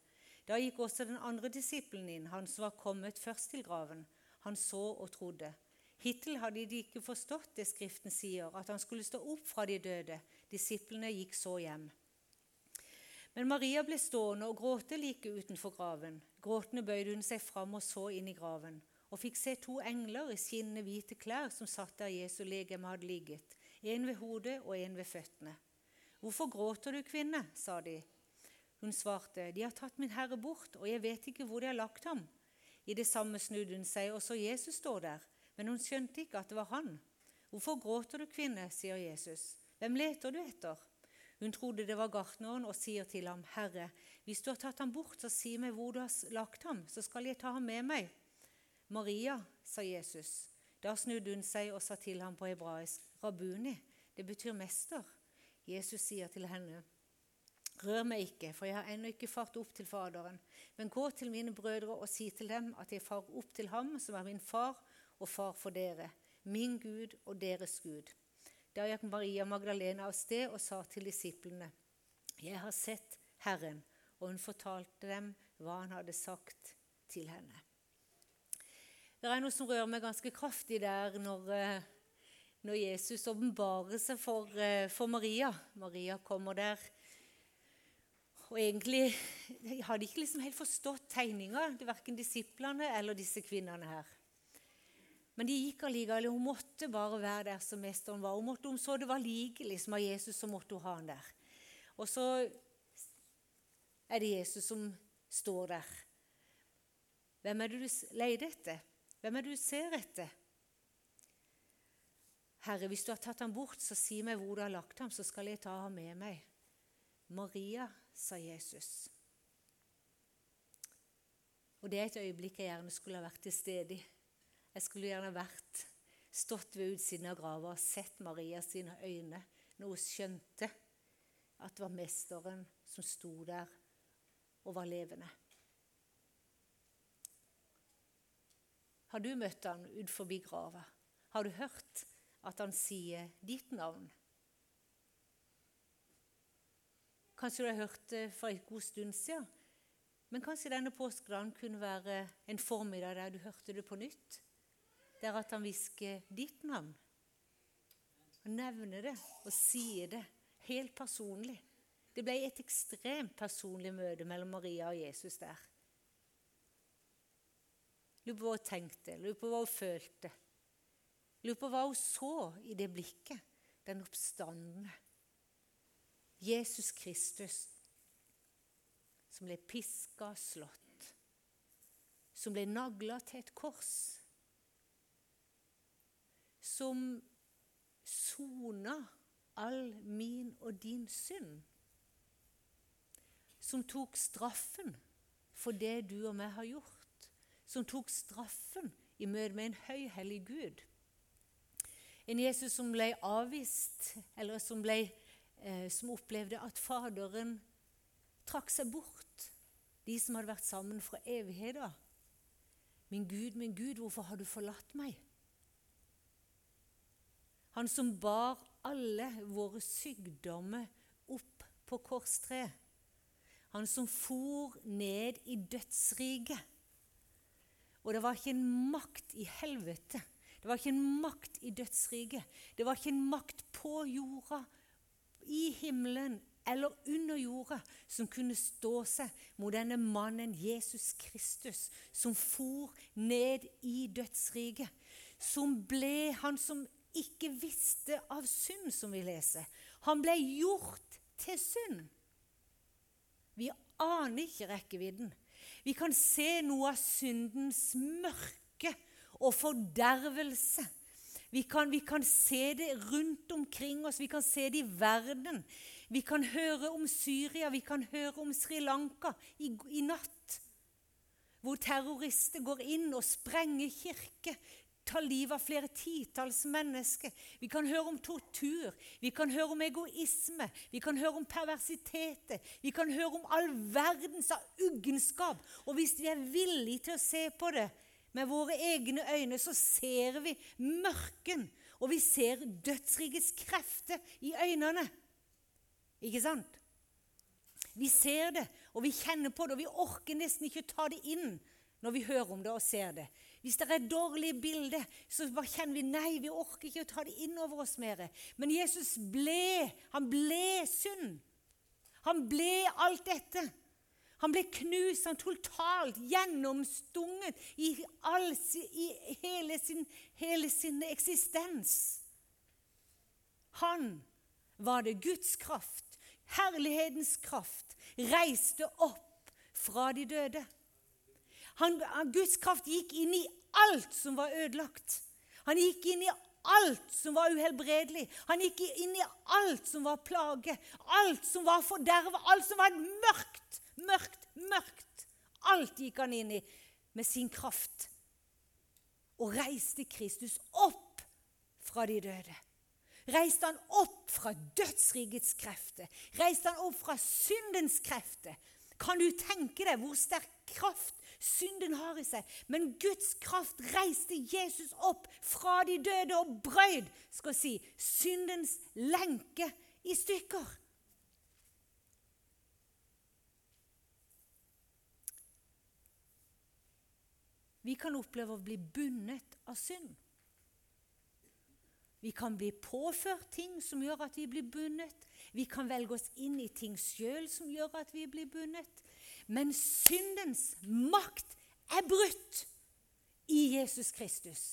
Da 0.46 0.57
gikk 0.62 0.80
også 0.84 1.06
den 1.07 1.22
andre 1.24 1.50
disippelen 1.50 2.10
inn, 2.12 2.31
han 2.34 2.48
som 2.50 2.68
var 2.68 2.75
kommet 2.78 3.19
først 3.19 3.54
til 3.54 3.63
graven. 3.66 4.04
Han 4.46 4.57
så 4.60 4.81
og 4.94 5.12
trodde. 5.13 5.54
Hittil 6.04 6.38
hadde 6.38 6.66
de 6.69 6.81
ikke 6.84 7.02
forstått 7.02 7.56
det 7.57 7.66
Skriften 7.69 8.13
sier, 8.13 8.52
at 8.54 8.69
han 8.69 8.81
skulle 8.81 9.06
stå 9.06 9.22
opp 9.22 9.46
fra 9.48 9.66
de 9.66 9.80
døde. 9.81 10.19
Disiplene 10.52 11.10
gikk 11.13 11.34
så 11.38 11.56
hjem. 11.63 11.88
Men 13.36 13.50
Maria 13.50 13.81
ble 13.84 13.98
stående 14.00 14.48
og 14.48 14.60
gråte 14.60 15.00
like 15.00 15.31
utenfor 15.31 15.74
graven. 15.75 16.19
Gråtende 16.44 16.86
bøyde 16.86 17.16
hun 17.16 17.25
seg 17.25 17.42
fram 17.42 17.74
og 17.75 17.84
så 17.84 18.07
inn 18.13 18.30
i 18.31 18.36
graven, 18.38 18.78
og 19.12 19.22
fikk 19.22 19.38
se 19.38 19.56
to 19.62 19.78
engler 19.86 20.31
i 20.34 20.40
skinnende 20.40 20.84
hvite 20.86 21.18
klær 21.19 21.52
som 21.54 21.69
satt 21.69 21.98
der 22.02 22.13
Jesu 22.13 22.44
legeme 22.44 22.90
hadde 22.90 23.07
ligget, 23.07 23.56
en 23.81 24.07
ved 24.07 24.18
hodet 24.19 24.57
og 24.63 24.78
en 24.78 24.98
ved 24.98 25.07
føttene. 25.07 25.56
Hvorfor 26.19 26.50
gråter 26.50 26.96
du, 26.96 27.04
kvinne? 27.06 27.44
sa 27.54 27.81
de. 27.86 28.00
Hun 28.81 28.94
svarte, 28.94 29.52
De 29.52 29.62
har 29.62 29.72
tatt 29.72 29.98
min 30.02 30.13
Herre 30.13 30.38
bort, 30.38 30.75
og 30.80 30.88
jeg 30.90 31.02
vet 31.04 31.28
ikke 31.30 31.46
hvor 31.46 31.62
de 31.62 31.69
har 31.69 31.78
lagt 31.78 32.06
ham. 32.06 32.24
I 32.86 32.94
det 32.94 33.06
samme 33.07 33.40
snudde 33.40 33.75
hun 33.78 33.86
seg, 33.86 34.12
og 34.13 34.22
så 34.22 34.38
Jesus 34.38 34.80
stå 34.81 35.00
der, 35.00 35.22
men 35.57 35.69
hun 35.72 35.81
skjønte 35.81 36.25
ikke 36.25 36.42
at 36.42 36.50
det 36.50 36.57
var 36.57 36.69
han. 36.74 36.96
Hvorfor 37.50 37.80
gråter 37.81 38.22
du, 38.22 38.25
kvinne? 38.30 38.68
sier 38.74 38.98
Jesus. 39.00 39.56
Hvem 39.80 39.96
leter 40.00 40.34
du 40.34 40.42
etter? 40.42 40.81
Hun 41.40 41.52
trodde 41.52 41.86
det 41.86 41.98
var 41.98 42.12
gartneren 42.13 42.66
og 42.66 42.75
sier 42.78 43.07
til 43.10 43.28
ham, 43.28 43.44
Herre, 43.56 43.90
hvis 44.25 44.42
du 44.42 44.52
har 44.52 44.60
tatt 44.60 44.80
ham 44.81 44.94
bort, 44.96 45.19
så 45.19 45.30
si 45.30 45.56
meg 45.62 45.75
hvor 45.75 45.94
du 45.94 46.00
har 46.02 46.12
lagt 46.34 46.63
ham, 46.66 46.86
så 46.88 47.04
skal 47.06 47.28
jeg 47.28 47.38
ta 47.42 47.52
ham 47.56 47.68
med 47.68 47.86
meg. 47.86 48.10
Maria, 48.88 49.40
sa 49.64 49.82
Jesus. 49.82 50.50
Da 50.82 50.96
snudde 50.96 51.34
hun 51.34 51.44
seg 51.44 51.72
og 51.74 51.82
sa 51.82 51.98
til 51.98 52.22
ham 52.22 52.36
på 52.38 52.50
hebraisk, 52.52 53.02
Rabuni, 53.24 53.74
det 54.16 54.26
betyr 54.26 54.54
mester. 54.54 55.02
Jesus 55.66 56.04
sier 56.06 56.30
til 56.30 56.46
henne, 56.48 56.84
Rør 57.84 58.06
meg 58.08 58.22
ikke, 58.24 58.54
for 58.56 58.70
jeg 58.70 58.78
har 58.78 58.88
ennå 58.94 59.10
ikke 59.12 59.28
fart 59.28 59.58
opp 59.60 59.74
til 59.76 59.88
Faderen. 59.90 60.38
Men 60.78 60.92
gå 60.94 61.10
til 61.12 61.32
mine 61.32 61.52
brødre 61.56 61.98
og 61.98 62.08
si 62.10 62.30
til 62.32 62.48
dem 62.50 62.70
at 62.80 62.94
jeg 62.94 63.04
farer 63.04 63.36
opp 63.36 63.52
til 63.56 63.68
ham 63.74 63.98
som 64.00 64.16
er 64.16 64.24
min 64.28 64.40
far 64.40 64.78
og 65.20 65.28
far 65.30 65.52
for 65.60 65.76
dere, 65.76 66.08
min 66.44 66.78
Gud 66.80 67.18
og 67.26 67.36
deres 67.42 67.80
Gud. 67.84 68.14
Da 68.76 68.88
gikk 68.88 69.04
Maria 69.08 69.46
Magdalena 69.48 70.08
av 70.08 70.16
sted 70.16 70.48
og 70.52 70.60
sa 70.62 70.81
til 70.88 71.08
disiplene, 71.08 71.72
Jeg 72.40 72.60
har 72.60 72.72
sett 72.72 73.20
Herren, 73.46 73.84
og 74.20 74.30
hun 74.30 74.40
fortalte 74.40 75.08
dem 75.08 75.34
hva 75.58 75.81
han 75.84 75.96
hadde 75.96 76.14
sagt 76.14 76.76
til 77.08 77.30
henne. 77.31 77.65
Det 79.25 79.31
er 79.33 79.42
noe 79.42 79.50
som 79.50 79.66
rører 79.66 79.88
meg 79.89 80.04
ganske 80.04 80.30
kraftig 80.30 80.77
der 80.83 81.16
når, 81.18 81.48
eh, 81.50 81.86
når 82.62 82.75
Jesus 82.77 83.24
åpenbarer 83.31 83.98
seg 83.98 84.19
for, 84.22 84.45
eh, 84.54 84.86
for, 84.88 85.10
Maria. 85.10 85.50
Maria 85.74 86.19
kommer 86.19 86.54
der. 86.54 86.77
Og 88.51 88.60
egentlig 88.62 89.16
hadde 89.81 90.06
ikke 90.06 90.22
liksom 90.22 90.45
helt 90.45 90.54
forstått 90.54 91.09
tegninga, 91.09 91.71
verken 91.81 92.16
disiplene 92.16 92.92
eller 93.00 93.18
disse 93.18 93.42
kvinnene 93.42 93.90
her. 93.95 94.06
Men 95.35 95.47
de 95.47 95.57
gikk 95.57 95.90
allikevel. 95.90 96.30
Hun 96.30 96.45
måtte 96.45 96.88
bare 96.88 97.18
være 97.18 97.44
der 97.50 97.59
som 97.66 97.81
mesteren 97.81 98.21
var. 98.21 98.38
Hun 98.38 98.45
måtte, 98.45 98.69
om 98.69 98.78
så 98.78 98.95
det 98.95 99.09
var 99.09 99.18
like 99.18 99.66
liksom, 99.66 99.97
av 99.97 100.06
Jesus, 100.06 100.38
så 100.38 100.45
måtte 100.45 100.78
hun 100.78 100.83
ha 100.83 101.00
han 101.02 101.07
der. 101.07 101.35
Og 101.97 102.06
så 102.06 102.45
er 104.07 104.19
det 104.19 104.35
Jesus 104.38 104.66
som 104.66 104.92
står 105.28 105.80
der. 105.80 105.95
Hvem 107.42 107.61
er 107.61 107.68
det 107.68 107.88
du 107.90 107.90
leter 108.14 108.54
etter? 108.54 108.92
Hvem 109.26 109.40
er 109.40 109.42
det 109.42 109.56
du 109.56 109.58
ser 109.58 109.94
etter? 109.98 110.34
Herre, 112.68 112.86
hvis 112.92 113.02
du 113.08 113.10
har 113.10 113.18
tatt 113.18 113.40
ham 113.42 113.56
bort, 113.56 113.82
så 113.82 113.96
si 113.98 114.20
meg 114.22 114.38
hvor 114.38 114.60
du 114.60 114.62
har 114.62 114.70
lagt 114.70 115.00
ham, 115.02 115.10
så 115.10 115.24
skal 115.26 115.48
jeg 115.50 115.64
ta 115.64 115.72
ham 115.82 115.96
med 115.98 116.14
meg. 116.20 116.44
Maria, 117.34 117.88
sa 118.14 118.38
Jesus. 118.38 119.08
Og 121.82 121.90
det 121.90 122.04
er 122.04 122.12
et 122.12 122.20
øyeblikk 122.22 122.60
jeg 122.62 122.70
gjerne 122.70 122.94
skulle 122.94 123.18
ha 123.18 123.26
vært 123.26 123.42
til 123.48 123.56
stede 123.56 123.98
i. 123.98 124.06
Jeg 124.78 124.86
skulle 124.86 125.10
gjerne 125.10 125.34
vært 125.34 125.82
stått 126.30 126.78
ved 126.78 126.94
utsiden 126.94 127.32
av 127.32 127.40
grava 127.40 127.72
og 127.74 127.82
sett 127.82 128.22
Maria 128.22 128.62
sine 128.62 128.94
øyne 129.02 129.40
når 129.80 129.90
hun 129.90 130.04
skjønte 130.04 130.70
at 131.66 131.74
det 131.74 131.82
var 131.88 131.98
mesteren 131.98 132.62
som 132.94 133.10
sto 133.10 133.34
der 133.50 133.74
og 134.70 134.78
var 134.78 134.86
levende. 134.86 135.32
Har 139.16 139.24
du 139.24 139.31
møtt 139.40 139.64
han 139.64 139.86
ut 139.95 140.12
forbi 140.12 140.42
grava? 140.44 140.81
Har 141.31 141.48
du 141.48 141.54
hørt 141.56 142.02
at 142.44 142.60
han 142.60 142.74
sier 142.76 143.30
ditt 143.40 143.72
navn? 143.72 144.10
Kanskje 147.40 147.64
du 147.64 147.69
har 147.69 147.80
hørt 147.86 148.10
det 148.12 148.26
for 148.36 148.52
en 148.52 148.60
god 148.68 148.84
stund 148.84 149.16
siden, 149.16 149.48
men 150.36 150.44
kanskje 150.44 150.74
denne 150.74 150.92
påskedagen 150.92 151.54
kunne 151.56 151.80
være 151.80 152.26
en 152.52 152.60
formiddag 152.60 153.16
der 153.16 153.31
du 153.31 153.40
hørte 153.45 153.76
det 153.78 153.86
på 153.88 153.95
nytt? 154.00 154.42
det 155.26 155.31
er 155.31 155.40
at 155.40 155.54
han 155.56 155.64
hvisker 155.66 156.26
ditt 156.30 156.64
navn. 156.68 156.92
Han 158.44 158.57
nevner 158.60 159.07
det 159.07 159.16
og 159.16 159.54
sier 159.54 160.12
det 160.12 160.22
helt 160.68 160.94
personlig. 160.98 161.56
Det 162.14 162.24
ble 162.24 162.36
et 162.45 162.60
ekstremt 162.62 163.34
personlig 163.40 163.94
møte 163.95 164.28
mellom 164.28 164.54
Maria 164.54 164.92
og 164.92 165.00
Jesus 165.00 165.40
der. 165.42 165.57
Lurer 168.26 168.38
på 168.40 168.48
hva 168.48 168.56
hun 168.56 168.66
tenkte, 168.66 169.18
lurer 169.22 169.38
på 169.40 169.52
hva 169.52 169.62
hun 169.62 169.70
følte. 169.70 170.32
Lurer 171.46 171.60
på 171.62 171.70
hva 171.70 171.84
hun 171.86 171.98
så 172.00 172.36
i 172.66 172.78
det 172.78 172.90
blikket, 172.94 173.54
den 173.86 174.02
oppstandende. 174.02 174.94
Jesus 176.46 176.92
Kristus 176.92 177.60
som 179.32 179.48
ble 179.48 179.58
piska 179.70 180.32
og 180.34 180.40
slått 180.40 180.86
som 182.36 182.54
ble 182.54 182.66
nagla 182.68 183.18
til 183.24 183.42
et 183.42 183.54
kors. 183.56 183.94
Som 186.60 187.16
sona 188.06 188.98
all 189.62 189.96
min 190.04 190.52
og 190.60 190.76
din 190.84 191.08
synd. 191.10 191.62
Som 193.60 193.86
tok 193.88 194.20
straffen 194.20 194.94
for 195.56 195.74
det 195.74 196.10
du 196.12 196.20
og 196.28 196.36
meg 196.38 196.52
har 196.58 196.68
gjort. 196.76 197.05
Som 197.66 197.86
tok 197.86 198.10
straffen 198.14 198.92
i 199.18 199.28
møte 199.30 199.56
med 199.57 199.72
en 199.72 199.80
høy, 199.88 200.07
hellig 200.16 200.42
Gud. 200.48 200.81
En 202.26 202.42
Jesus 202.42 202.74
som 202.74 202.90
ble 202.94 203.12
avvist, 203.26 204.16
eller 204.38 204.62
som, 204.62 204.81
ble, 204.81 205.04
eh, 205.62 205.88
som 205.94 206.14
opplevde 206.14 206.62
at 206.62 206.80
Faderen 206.81 207.60
trakk 208.50 208.72
seg 208.74 208.90
bort. 208.94 209.50
De 210.06 210.18
som 210.22 210.38
hadde 210.38 210.52
vært 210.54 210.66
sammen 210.66 211.02
fra 211.02 211.22
evigheter. 211.26 211.94
Min 213.14 213.28
Gud, 213.30 213.57
min 213.57 213.76
Gud, 213.78 214.02
hvorfor 214.02 214.26
har 214.30 214.38
du 214.38 214.45
forlatt 214.45 214.98
meg? 214.98 215.18
Han 217.76 217.90
som 217.92 218.14
bar 218.19 218.62
alle 218.88 219.28
våre 219.52 219.81
sykdommer 219.84 220.86
opp 221.34 221.66
på 221.86 222.00
korstreet. 222.06 222.72
Han 223.76 223.88
som 223.90 224.07
for 224.07 224.78
ned 224.88 225.42
i 225.52 225.57
dødsriket. 225.60 226.62
Og 228.06 228.14
det 228.14 228.21
var 228.21 228.38
ikke 228.38 228.54
en 228.54 228.66
makt 228.94 229.35
i 229.42 229.47
helvete. 229.59 230.21
Det 230.62 230.69
var 230.69 230.80
ikke 230.80 230.94
en 230.94 231.06
makt 231.21 231.59
i 231.66 231.71
dødsriket. 231.78 232.57
Det 232.78 232.85
var 232.85 232.97
ikke 232.97 233.14
en 233.14 233.26
makt 233.30 233.66
på 233.74 234.06
jorda, 234.09 234.64
i 235.45 235.69
himmelen 235.78 236.40
eller 236.66 236.90
under 237.06 237.38
jorda 237.38 237.78
som 238.09 238.26
kunne 238.28 238.56
stå 238.57 239.04
seg 239.06 239.44
mot 239.62 239.74
denne 239.74 239.97
mannen 240.02 240.56
Jesus 240.57 241.12
Kristus, 241.21 241.92
som 242.09 242.33
for 242.33 242.94
ned 243.14 243.68
i 243.85 244.07
dødsriket. 244.09 244.90
Som 245.38 245.78
ble 245.85 246.33
han 246.42 246.57
som 246.57 246.81
ikke 247.16 247.52
visste 247.62 248.18
av 248.33 248.47
synd, 248.50 248.90
som 248.94 249.14
vi 249.14 249.21
leser. 249.26 249.66
Han 250.09 250.24
ble 250.24 250.33
gjort 250.40 251.19
til 251.40 251.59
synd. 251.62 252.02
Vi 253.56 253.69
aner 254.02 254.47
ikke 254.47 254.71
rekkevidden. 254.74 255.30
Vi 255.85 255.94
kan 255.94 256.13
se 256.18 256.63
noe 256.65 256.89
av 256.89 256.97
syndens 256.97 257.94
mørke 257.94 258.92
og 259.37 259.54
fordervelse. 259.54 260.85
Vi 261.54 261.61
kan, 261.69 261.92
vi 261.94 262.01
kan 262.04 262.25
se 262.25 262.73
det 262.75 262.89
rundt 263.11 263.51
omkring 263.54 264.01
oss, 264.06 264.19
vi 264.19 264.27
kan 264.27 264.44
se 264.44 264.65
det 264.73 264.81
i 264.81 264.87
verden. 264.99 265.61
Vi 266.09 266.21
kan 266.25 266.44
høre 266.44 266.89
om 266.89 267.06
Syria, 267.07 267.69
vi 267.69 267.83
kan 267.85 268.04
høre 268.11 268.42
om 268.42 268.51
Sri 268.54 268.81
Lanka 268.81 269.31
i, 269.61 269.71
i 269.94 270.01
natt. 270.06 270.57
Hvor 271.61 271.80
terrorister 271.81 272.65
går 272.65 272.81
inn 272.83 273.07
og 273.15 273.23
sprenger 273.25 273.94
kirker, 273.94 274.57
tar 275.06 275.24
livet 275.24 275.56
av 275.56 275.64
flere 275.64 275.90
titalls 275.94 276.64
mennesker. 276.69 277.31
Vi 277.62 277.69
kan 277.71 277.88
høre 277.88 278.09
om 278.09 278.18
tortur, 278.24 278.94
vi 279.21 279.31
kan 279.35 279.52
høre 279.54 279.76
om 279.76 279.83
egoisme, 279.85 280.68
vi 280.92 281.02
kan 281.04 281.18
høre 281.19 281.40
om 281.40 281.47
perversiteter. 281.50 282.62
Vi 282.81 282.94
kan 282.95 283.12
høre 283.12 283.40
om 283.40 283.45
all 283.54 283.69
verdens 283.94 284.52
uggenskap. 284.90 285.62
Og 285.85 286.00
hvis 286.00 286.18
vi 286.19 286.30
er 286.31 286.42
villige 286.42 287.07
til 287.07 287.18
å 287.18 287.21
se 287.21 287.47
på 287.57 287.71
det 287.76 287.88
med 288.35 288.50
våre 288.50 288.76
egne 288.92 289.24
øyne, 289.31 289.59
så 289.62 289.74
ser 289.78 290.42
vi 290.44 290.56
mørken. 290.83 291.68
Og 292.02 292.12
vi 292.12 292.19
ser 292.19 292.66
dødsrikets 292.66 293.54
krefter 293.62 294.19
i 294.44 294.52
øynene. 294.66 295.06
Ikke 296.26 296.42
sant? 296.44 296.81
Vi 297.95 298.09
ser 298.12 298.52
det, 298.52 298.66
og 298.92 299.06
vi 299.06 299.14
kjenner 299.16 299.54
på 299.56 299.68
det, 299.68 299.78
og 299.78 299.80
vi 299.80 299.88
orker 300.04 300.35
nesten 300.35 300.68
ikke 300.68 300.83
ta 300.90 301.07
det 301.12 301.21
inn 301.31 301.56
når 302.06 302.14
vi 302.14 302.26
hører 302.28 302.52
om 302.54 302.62
det 302.64 302.71
og 302.71 302.83
ser 302.83 303.16
det. 303.18 303.26
Hvis 303.66 303.80
det 303.81 303.88
er 303.90 304.04
dårlige 304.06 304.59
bilder, 304.62 305.06
så 305.30 305.47
bare 305.54 305.71
kjenner 305.71 305.97
vi 305.97 306.04
nei, 306.06 306.38
vi 306.44 306.52
orker 306.54 306.88
ikke 306.88 307.06
å 307.06 307.09
ta 307.09 307.24
det 307.26 307.33
inn 307.44 307.57
over 307.57 307.81
oss 307.81 307.95
mer. 308.02 308.28
Men 308.62 308.74
Jesus 308.74 309.16
ble, 309.33 309.90
han 310.14 310.30
ble 310.30 310.85
synd. 310.90 311.40
Han 312.28 312.45
ble 312.50 312.85
alt 313.07 313.26
dette. 313.26 313.66
Han 314.44 314.54
ble 314.54 314.66
knust, 314.69 315.26
han 315.26 315.40
totalt 315.40 316.19
gjennomstunget 316.30 317.57
i, 317.81 317.95
all, 318.30 318.52
i 318.54 319.09
hele, 319.42 319.80
sin, 319.81 320.06
hele 320.38 320.69
sin 320.69 321.02
eksistens. 321.07 321.95
Han 323.81 324.19
var 324.78 325.07
det 325.07 325.18
Guds 325.24 325.56
kraft 325.57 326.06
herlighetens 326.45 327.35
kraft, 327.38 327.95
reiste 328.18 328.88
opp 329.04 329.52
fra 329.76 330.12
de 330.16 330.26
døde. 330.30 330.64
Han, 331.82 332.00
Guds 332.34 332.58
kraft 332.62 332.88
gikk 332.88 333.14
inn 333.20 333.34
i 333.36 333.44
alt 333.86 334.14
som 334.16 334.38
var 334.40 334.54
ødelagt. 334.56 335.20
Han 335.68 335.80
gikk 335.80 336.06
inn 336.14 336.26
i 336.26 336.32
alt 336.76 337.14
som 337.14 337.36
var 337.38 337.54
uhelbredelig. 337.54 338.26
Han 338.50 338.64
gikk 338.64 338.84
inn 338.88 339.16
i 339.18 339.26
alt 339.60 339.88
som 339.90 340.06
var 340.08 340.24
plage, 340.26 340.78
alt 341.22 341.46
som 341.46 341.66
var 341.68 341.84
forderva, 341.86 342.42
alt 342.54 342.66
som 342.68 342.80
var 342.80 342.96
mørkt, 342.96 343.82
mørkt, 344.08 344.50
mørkt. 344.72 345.26
Alt 345.74 346.00
gikk 346.00 346.22
han 346.22 346.34
inn 346.38 346.56
i 346.58 346.62
med 347.16 347.28
sin 347.28 347.50
kraft. 347.52 348.10
Og 349.42 349.52
reiste 349.58 350.06
Kristus 350.08 350.60
opp 350.72 351.26
fra 351.86 352.06
de 352.08 352.22
døde 352.24 352.56
reiste 353.34 353.70
han 353.70 353.78
opp 354.02 354.30
fra 354.32 354.54
dødsrikets 354.78 355.56
krefter. 355.60 356.10
Reiste 356.40 356.72
han 356.72 356.86
opp 356.86 356.98
fra 357.00 357.18
syndens 357.22 358.00
krefter. 358.06 358.56
Kan 359.02 359.20
du 359.20 359.28
tenke 359.38 359.88
deg 359.88 360.00
hvor 360.02 360.16
sterk 360.18 360.50
kraft 360.70 361.18
synden 361.45 361.94
har 361.99 362.18
i 362.19 362.25
seg? 362.28 362.45
Men 362.68 362.94
Guds 363.02 363.35
kraft 363.44 363.81
reiste 363.94 364.37
Jesus 364.52 364.94
opp 365.06 365.30
fra 365.45 365.83
de 365.87 365.99
døde 366.04 366.40
og 366.40 366.57
brøyd 366.66 367.07
skal 367.33 367.56
si, 367.57 367.75
syndens 367.97 368.78
lenke 368.97 369.69
i 370.06 370.18
stykker. 370.18 370.73
Vi 377.85 377.94
kan 378.02 378.16
oppleve 378.18 378.56
å 378.56 378.61
bli 378.66 378.80
bundet 378.80 379.59
av 379.69 379.78
synd. 379.78 380.09
Vi 382.25 382.31
kan 382.33 382.56
bli 382.57 382.71
påført 382.81 383.52
ting 383.54 383.78
som 383.85 384.02
gjør 384.02 384.23
at 384.25 384.37
vi 384.40 384.47
blir 384.49 384.66
bundet. 384.73 385.28
Vi 385.54 385.68
kan 385.69 385.85
velge 385.85 386.16
oss 386.18 386.31
inn 386.42 386.57
i 386.64 386.71
ting 386.73 386.95
sjøl 386.97 387.45
som 387.52 387.69
gjør 387.69 387.99
at 387.99 388.09
vi 388.16 388.25
blir 388.25 388.49
bundet. 388.49 389.04
Men 389.47 389.73
syndens 389.73 390.75
makt 390.83 391.57
er 391.94 392.07
brutt 392.09 392.66
i 393.47 393.78
Jesus 393.78 394.11
Kristus. 394.11 394.64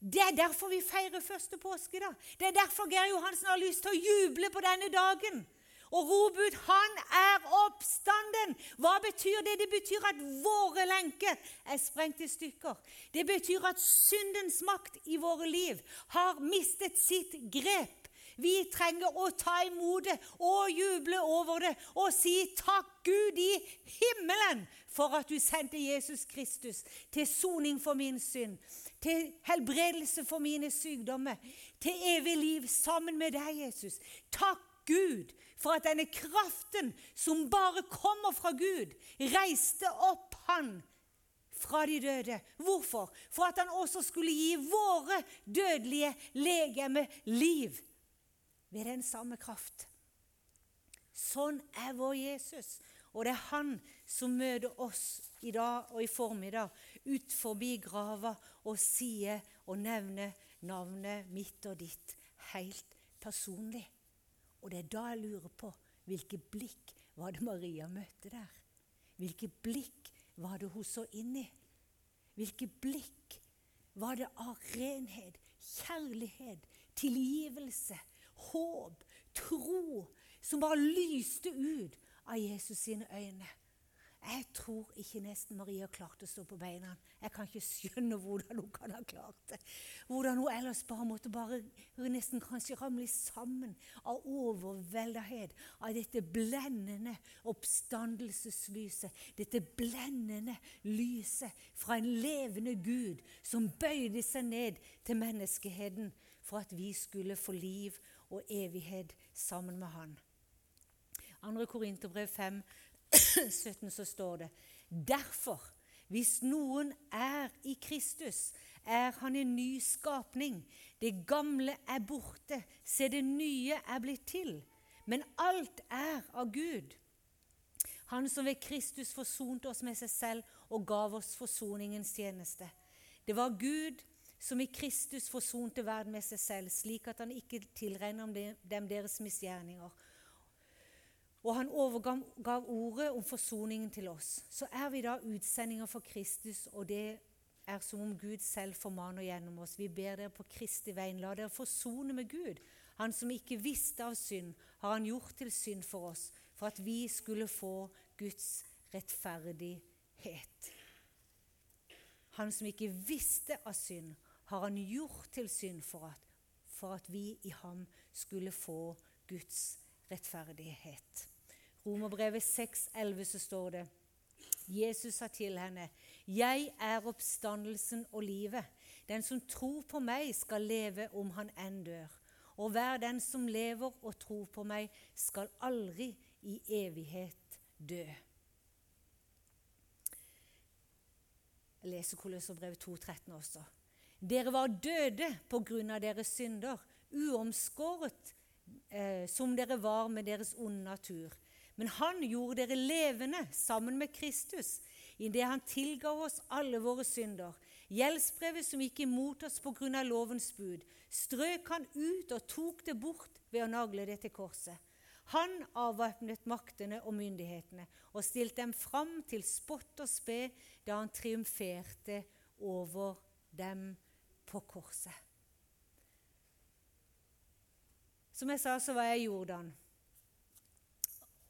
Det 0.00 0.20
er 0.20 0.36
derfor 0.36 0.68
vi 0.68 0.80
feirer 0.84 1.20
første 1.20 1.58
påske. 1.58 2.00
da. 2.00 2.12
Det 2.38 2.46
er 2.46 2.56
derfor 2.56 2.88
Geir 2.88 3.10
Johansen 3.10 3.48
har 3.48 3.60
lyst 3.60 3.82
til 3.82 3.92
å 3.92 4.00
juble 4.00 4.50
på 4.50 4.62
denne 4.64 4.88
dagen 4.92 5.46
og 5.90 6.08
rope 6.10 6.40
ut 6.46 6.54
'Han 6.54 6.92
er 7.12 7.38
oppstanden'. 7.64 8.56
Hva 8.78 8.98
betyr 8.98 9.40
det? 9.46 9.58
Det 9.58 9.70
betyr 9.70 10.02
at 10.04 10.18
våre 10.44 10.86
lenker 10.86 11.36
er 11.66 11.76
sprengt 11.76 12.20
i 12.20 12.28
stykker. 12.28 12.74
Det 13.14 13.26
betyr 13.26 13.64
at 13.64 13.80
syndens 13.80 14.62
makt 14.62 14.98
i 15.06 15.16
våre 15.16 15.48
liv 15.48 15.80
har 16.08 16.40
mistet 16.40 16.98
sitt 16.98 17.32
grep. 17.52 18.05
Vi 18.36 18.54
trenger 18.72 19.16
å 19.16 19.30
ta 19.38 19.62
imot 19.64 20.04
det 20.04 20.16
og 20.44 20.72
juble 20.72 21.20
over 21.24 21.62
det 21.64 21.72
og 21.94 22.10
si 22.14 22.34
takk 22.58 22.90
Gud 23.06 23.38
i 23.40 23.52
himmelen 23.96 24.66
for 24.92 25.14
at 25.16 25.28
du 25.28 25.38
sendte 25.40 25.80
Jesus 25.80 26.24
Kristus 26.28 26.82
til 27.12 27.26
soning 27.28 27.80
for 27.80 27.96
min 27.96 28.20
synd, 28.20 28.56
til 29.00 29.30
helbredelse 29.48 30.24
for 30.28 30.42
mine 30.42 30.70
sykdommer, 30.72 31.36
til 31.80 31.96
evig 32.16 32.36
liv 32.40 32.68
sammen 32.70 33.18
med 33.20 33.36
deg, 33.36 33.66
Jesus. 33.66 34.00
Takk 34.32 34.60
Gud 34.88 35.32
for 35.56 35.76
at 35.76 35.86
denne 35.88 36.06
kraften 36.12 36.92
som 37.16 37.48
bare 37.52 37.84
kommer 37.90 38.36
fra 38.36 38.52
Gud, 38.56 38.92
reiste 39.32 39.90
opp 40.08 40.36
han 40.48 40.78
fra 41.56 41.86
de 41.88 42.00
døde. 42.04 42.38
Hvorfor? 42.60 43.10
For 43.32 43.48
at 43.48 43.58
han 43.62 43.72
også 43.80 44.02
skulle 44.04 44.32
gi 44.32 44.56
våre 44.60 45.22
dødelige 45.44 46.12
legeme 46.36 47.06
liv 47.24 47.76
ved 48.70 48.88
den 48.88 49.02
samme 49.06 49.38
kraft. 49.40 49.86
Sånn 51.16 51.62
er 51.86 51.96
vår 51.96 52.14
Jesus. 52.18 52.76
Og 53.16 53.24
det 53.24 53.32
er 53.32 53.44
han 53.48 53.70
som 54.04 54.34
møter 54.36 54.74
oss 54.84 55.22
i 55.48 55.52
dag 55.54 55.88
og 55.94 56.02
i 56.04 56.10
formiddag 56.10 56.72
ut 57.08 57.32
forbi 57.32 57.76
grava 57.80 58.34
og 58.68 58.76
sier 58.80 59.40
og 59.64 59.78
nevner 59.80 60.34
navnet 60.68 61.30
mitt 61.32 61.64
og 61.70 61.78
ditt 61.80 62.12
helt 62.52 62.96
personlig. 63.22 63.86
Og 64.60 64.72
det 64.72 64.82
er 64.82 64.90
da 64.92 65.06
jeg 65.12 65.22
lurer 65.22 65.52
på 65.56 65.72
hvilke 66.06 66.38
blikk 66.52 66.92
var 67.16 67.32
det 67.32 67.44
Maria 67.46 67.88
møtte 67.88 68.30
der? 68.30 68.52
Hvilke 69.16 69.48
blikk 69.48 70.12
var 70.42 70.60
det 70.60 70.68
hun 70.74 70.84
så 70.84 71.06
inn 71.16 71.32
i? 71.40 71.46
Hvilke 72.36 72.68
blikk 72.68 73.38
var 73.96 74.18
det 74.20 74.28
av 74.44 74.60
renhet, 74.76 75.38
kjærlighet, 75.56 76.66
tilgivelse, 77.00 77.96
håp, 78.36 79.04
tro, 79.34 80.06
som 80.42 80.60
bare 80.60 80.76
lyste 80.76 81.50
ut 81.50 81.96
av 82.26 82.38
Jesus 82.38 82.78
sine 82.78 83.06
øyne? 83.12 83.46
Jeg 84.26 84.46
tror 84.58 84.88
ikke 84.98 85.20
nesten 85.22 85.58
Maria 85.60 85.86
klarte 85.92 86.26
å 86.26 86.28
stå 86.28 86.42
på 86.48 86.56
beina. 86.58 86.96
Jeg 87.20 87.30
kan 87.34 87.46
ikke 87.46 87.62
skjønne 87.62 88.18
hvordan 88.18 88.58
hun 88.58 88.72
kan 88.74 88.94
ha 88.96 88.98
klart 89.06 89.38
det. 89.52 89.58
Hvordan 90.08 90.40
hun 90.40 90.50
ellers 90.50 90.82
bare 90.88 91.06
måtte 91.06 91.30
bare 91.30 91.60
nesten 92.10 92.42
kanskje 92.42 92.78
ramle 92.80 93.06
sammen 93.10 93.76
av 94.02 94.26
overveldighet 94.26 95.54
av 95.78 95.94
dette 95.94 96.24
blendende 96.26 97.14
oppstandelseslyset. 97.46 99.14
Dette 99.38 99.62
blendende 99.62 100.58
lyset 100.90 101.54
fra 101.78 102.00
en 102.00 102.10
levende 102.18 102.74
Gud 102.82 103.22
som 103.46 103.70
bøyde 103.78 104.26
seg 104.26 104.50
ned 104.50 104.82
til 105.06 105.22
menneskeheten 105.22 106.10
for 106.42 106.66
at 106.66 106.74
vi 106.74 106.90
skulle 106.98 107.38
få 107.38 107.54
liv 107.54 107.94
og 108.34 108.42
evighet 108.50 109.14
sammen 109.34 109.78
med 109.78 109.94
Han. 109.94 110.18
2. 111.46 111.66
Korinterbrev 111.70 112.26
5 112.26 112.62
17 113.50 113.90
så 113.90 114.04
står 114.04 114.36
det 114.44 114.50
Derfor, 114.88 115.62
hvis 116.08 116.38
noen 116.46 116.92
er 117.12 117.50
i 117.66 117.74
Kristus, 117.82 118.52
er 118.86 119.10
han 119.18 119.36
en 119.36 119.56
ny 119.56 119.80
skapning. 119.82 120.60
Det 121.00 121.26
gamle 121.26 121.74
er 121.88 122.04
borte, 122.06 122.62
se 122.84 123.08
det 123.10 123.24
nye 123.26 123.74
er 123.74 124.02
blitt 124.02 124.26
til. 124.30 124.60
Men 125.06 125.24
alt 125.38 125.82
er 125.90 126.22
av 126.34 126.52
Gud. 126.54 126.94
Han 128.14 128.28
som 128.30 128.46
ved 128.46 128.60
Kristus 128.62 129.10
forsonte 129.14 129.68
oss 129.70 129.82
med 129.82 129.98
seg 129.98 130.10
selv 130.10 130.58
og 130.70 130.86
gav 130.86 131.14
oss 131.18 131.34
forsoningens 131.38 132.12
tjeneste. 132.14 132.68
Det 133.26 133.34
var 133.34 133.56
Gud 133.58 134.02
som 134.38 134.60
i 134.60 134.68
Kristus 134.70 135.26
forsonte 135.32 135.82
verden 135.86 136.14
med 136.14 136.22
seg 136.22 136.38
selv, 136.38 136.70
slik 136.70 137.08
at 137.10 137.22
han 137.24 137.32
ikke 137.34 137.64
tilregner 137.74 138.54
dem 138.62 138.86
deres 138.86 139.18
misgjerninger 139.24 140.05
og 141.46 141.54
han 141.54 141.68
overgav 141.70 142.64
ordet 142.66 143.12
om 143.14 143.22
forsoningen 143.24 143.90
til 143.94 144.08
oss, 144.10 144.40
så 144.50 144.66
er 144.72 144.88
vi 144.90 145.02
da 145.04 145.14
utsendinger 145.22 145.86
for 145.86 146.02
Kristus, 146.02 146.64
og 146.72 146.88
det 146.90 147.18
er 147.66 147.82
som 147.86 148.02
om 148.02 148.16
Gud 148.18 148.42
selv 148.42 148.74
formaner 148.74 149.22
gjennom 149.22 149.60
oss. 149.62 149.76
Vi 149.78 149.86
ber 149.88 150.18
dere 150.18 150.32
på 150.34 150.46
Kristi 150.50 150.94
veien, 150.94 151.20
la 151.22 151.34
dere 151.38 151.52
forsone 151.52 152.16
med 152.16 152.26
Gud. 152.30 152.58
Han 152.98 153.14
som 153.14 153.30
ikke 153.30 153.60
visste 153.62 154.06
av 154.06 154.16
synd, 154.18 154.54
har 154.82 154.96
han 154.96 155.06
gjort 155.06 155.36
til 155.38 155.52
synd 155.54 155.86
for 155.86 156.10
oss, 156.10 156.30
for 156.58 156.70
at 156.70 156.80
vi 156.82 157.06
skulle 157.12 157.46
få 157.50 157.88
Guds 158.18 158.64
rettferdighet. 158.94 160.72
Han 162.40 162.52
som 162.52 162.66
ikke 162.66 162.90
visste 163.06 163.60
av 163.62 163.76
synd, 163.76 164.16
har 164.50 164.66
han 164.66 164.82
gjort 164.82 165.30
til 165.34 165.48
synd 165.50 165.82
for 165.86 166.10
at, 166.10 166.26
for 166.74 166.98
at 166.98 167.06
vi 167.12 167.38
i 167.46 167.54
ham 167.62 167.86
skulle 168.14 168.52
få 168.54 168.96
Guds 169.30 169.78
rettferdighet. 170.10 171.35
Romerbrevet 171.86 172.42
6,11 172.42 173.24
så 173.24 173.38
står 173.38 173.70
det 173.70 173.88
Jesus 174.66 175.14
sa 175.14 175.28
til 175.28 175.58
henne, 175.58 175.88
'Jeg 176.26 176.72
er 176.80 177.06
oppstandelsen 177.06 178.06
og 178.12 178.22
livet.' 178.22 178.64
'Den 179.08 179.22
som 179.22 179.40
tror 179.40 179.82
på 179.82 179.98
meg, 179.98 180.34
skal 180.34 180.62
leve 180.62 181.14
om 181.14 181.30
han 181.30 181.50
enn 181.58 181.84
dør.' 181.84 182.18
'Og 182.56 182.70
hver 182.70 182.96
den 182.96 183.20
som 183.20 183.46
lever 183.46 183.92
og 184.02 184.18
tror 184.18 184.44
på 184.44 184.62
meg, 184.62 184.90
skal 185.14 185.48
aldri 185.60 186.16
i 186.42 186.60
evighet 186.68 187.60
dø.' 187.78 188.14
Jeg 191.82 191.90
leser 191.90 192.16
Kolosserbrevet 192.16 192.78
2,13 192.88 193.32
også. 193.32 193.62
Dere 194.30 194.52
var 194.52 194.66
døde 194.66 195.38
på 195.48 195.60
grunn 195.60 195.90
av 195.90 196.00
deres 196.00 196.26
synder, 196.26 196.76
uomskåret 197.12 198.34
eh, 198.90 199.28
som 199.28 199.56
dere 199.56 199.82
var 199.82 200.08
med 200.08 200.26
deres 200.26 200.54
onde 200.58 200.82
natur. 200.82 201.36
Men 201.76 201.90
han 201.98 202.22
gjorde 202.24 202.64
dere 202.64 202.78
levende 202.78 203.42
sammen 203.52 203.98
med 204.00 204.12
Kristus 204.16 204.78
idet 205.16 205.44
han 205.44 205.60
tilga 205.68 206.10
oss 206.12 206.40
alle 206.48 206.80
våre 206.80 207.04
synder. 207.04 207.52
Gjeldsbrevet 207.92 208.66
som 208.66 208.82
gikk 208.82 209.04
imot 209.04 209.44
oss 209.46 209.60
på 209.62 209.72
grunn 209.76 209.94
av 209.94 210.08
lovens 210.08 210.48
bud, 210.56 210.82
strøk 211.12 211.68
han 211.70 211.86
ut 211.94 212.32
og 212.34 212.48
tok 212.50 212.82
det 212.88 212.96
bort 212.98 213.40
ved 213.52 213.66
å 213.66 213.70
nagle 213.70 214.06
det 214.08 214.18
til 214.24 214.34
korset. 214.34 214.76
Han 215.34 215.52
avvæpnet 215.74 216.44
maktene 216.46 217.00
og 217.02 217.14
myndighetene 217.16 217.86
og 218.14 218.24
stilte 218.24 218.62
dem 218.62 218.74
fram 218.76 219.18
til 219.26 219.42
spott 219.46 220.02
og 220.02 220.10
spe 220.10 220.52
da 220.86 221.00
han 221.00 221.10
triumferte 221.10 222.20
over 222.62 223.16
dem 223.50 223.88
på 224.46 224.62
korset. 224.70 225.24
Som 228.36 228.52
jeg 228.52 228.60
sa, 228.60 228.76
så 228.78 228.92
var 228.94 229.10
jeg 229.10 229.24
i 229.24 229.28
Jordan. 229.30 229.72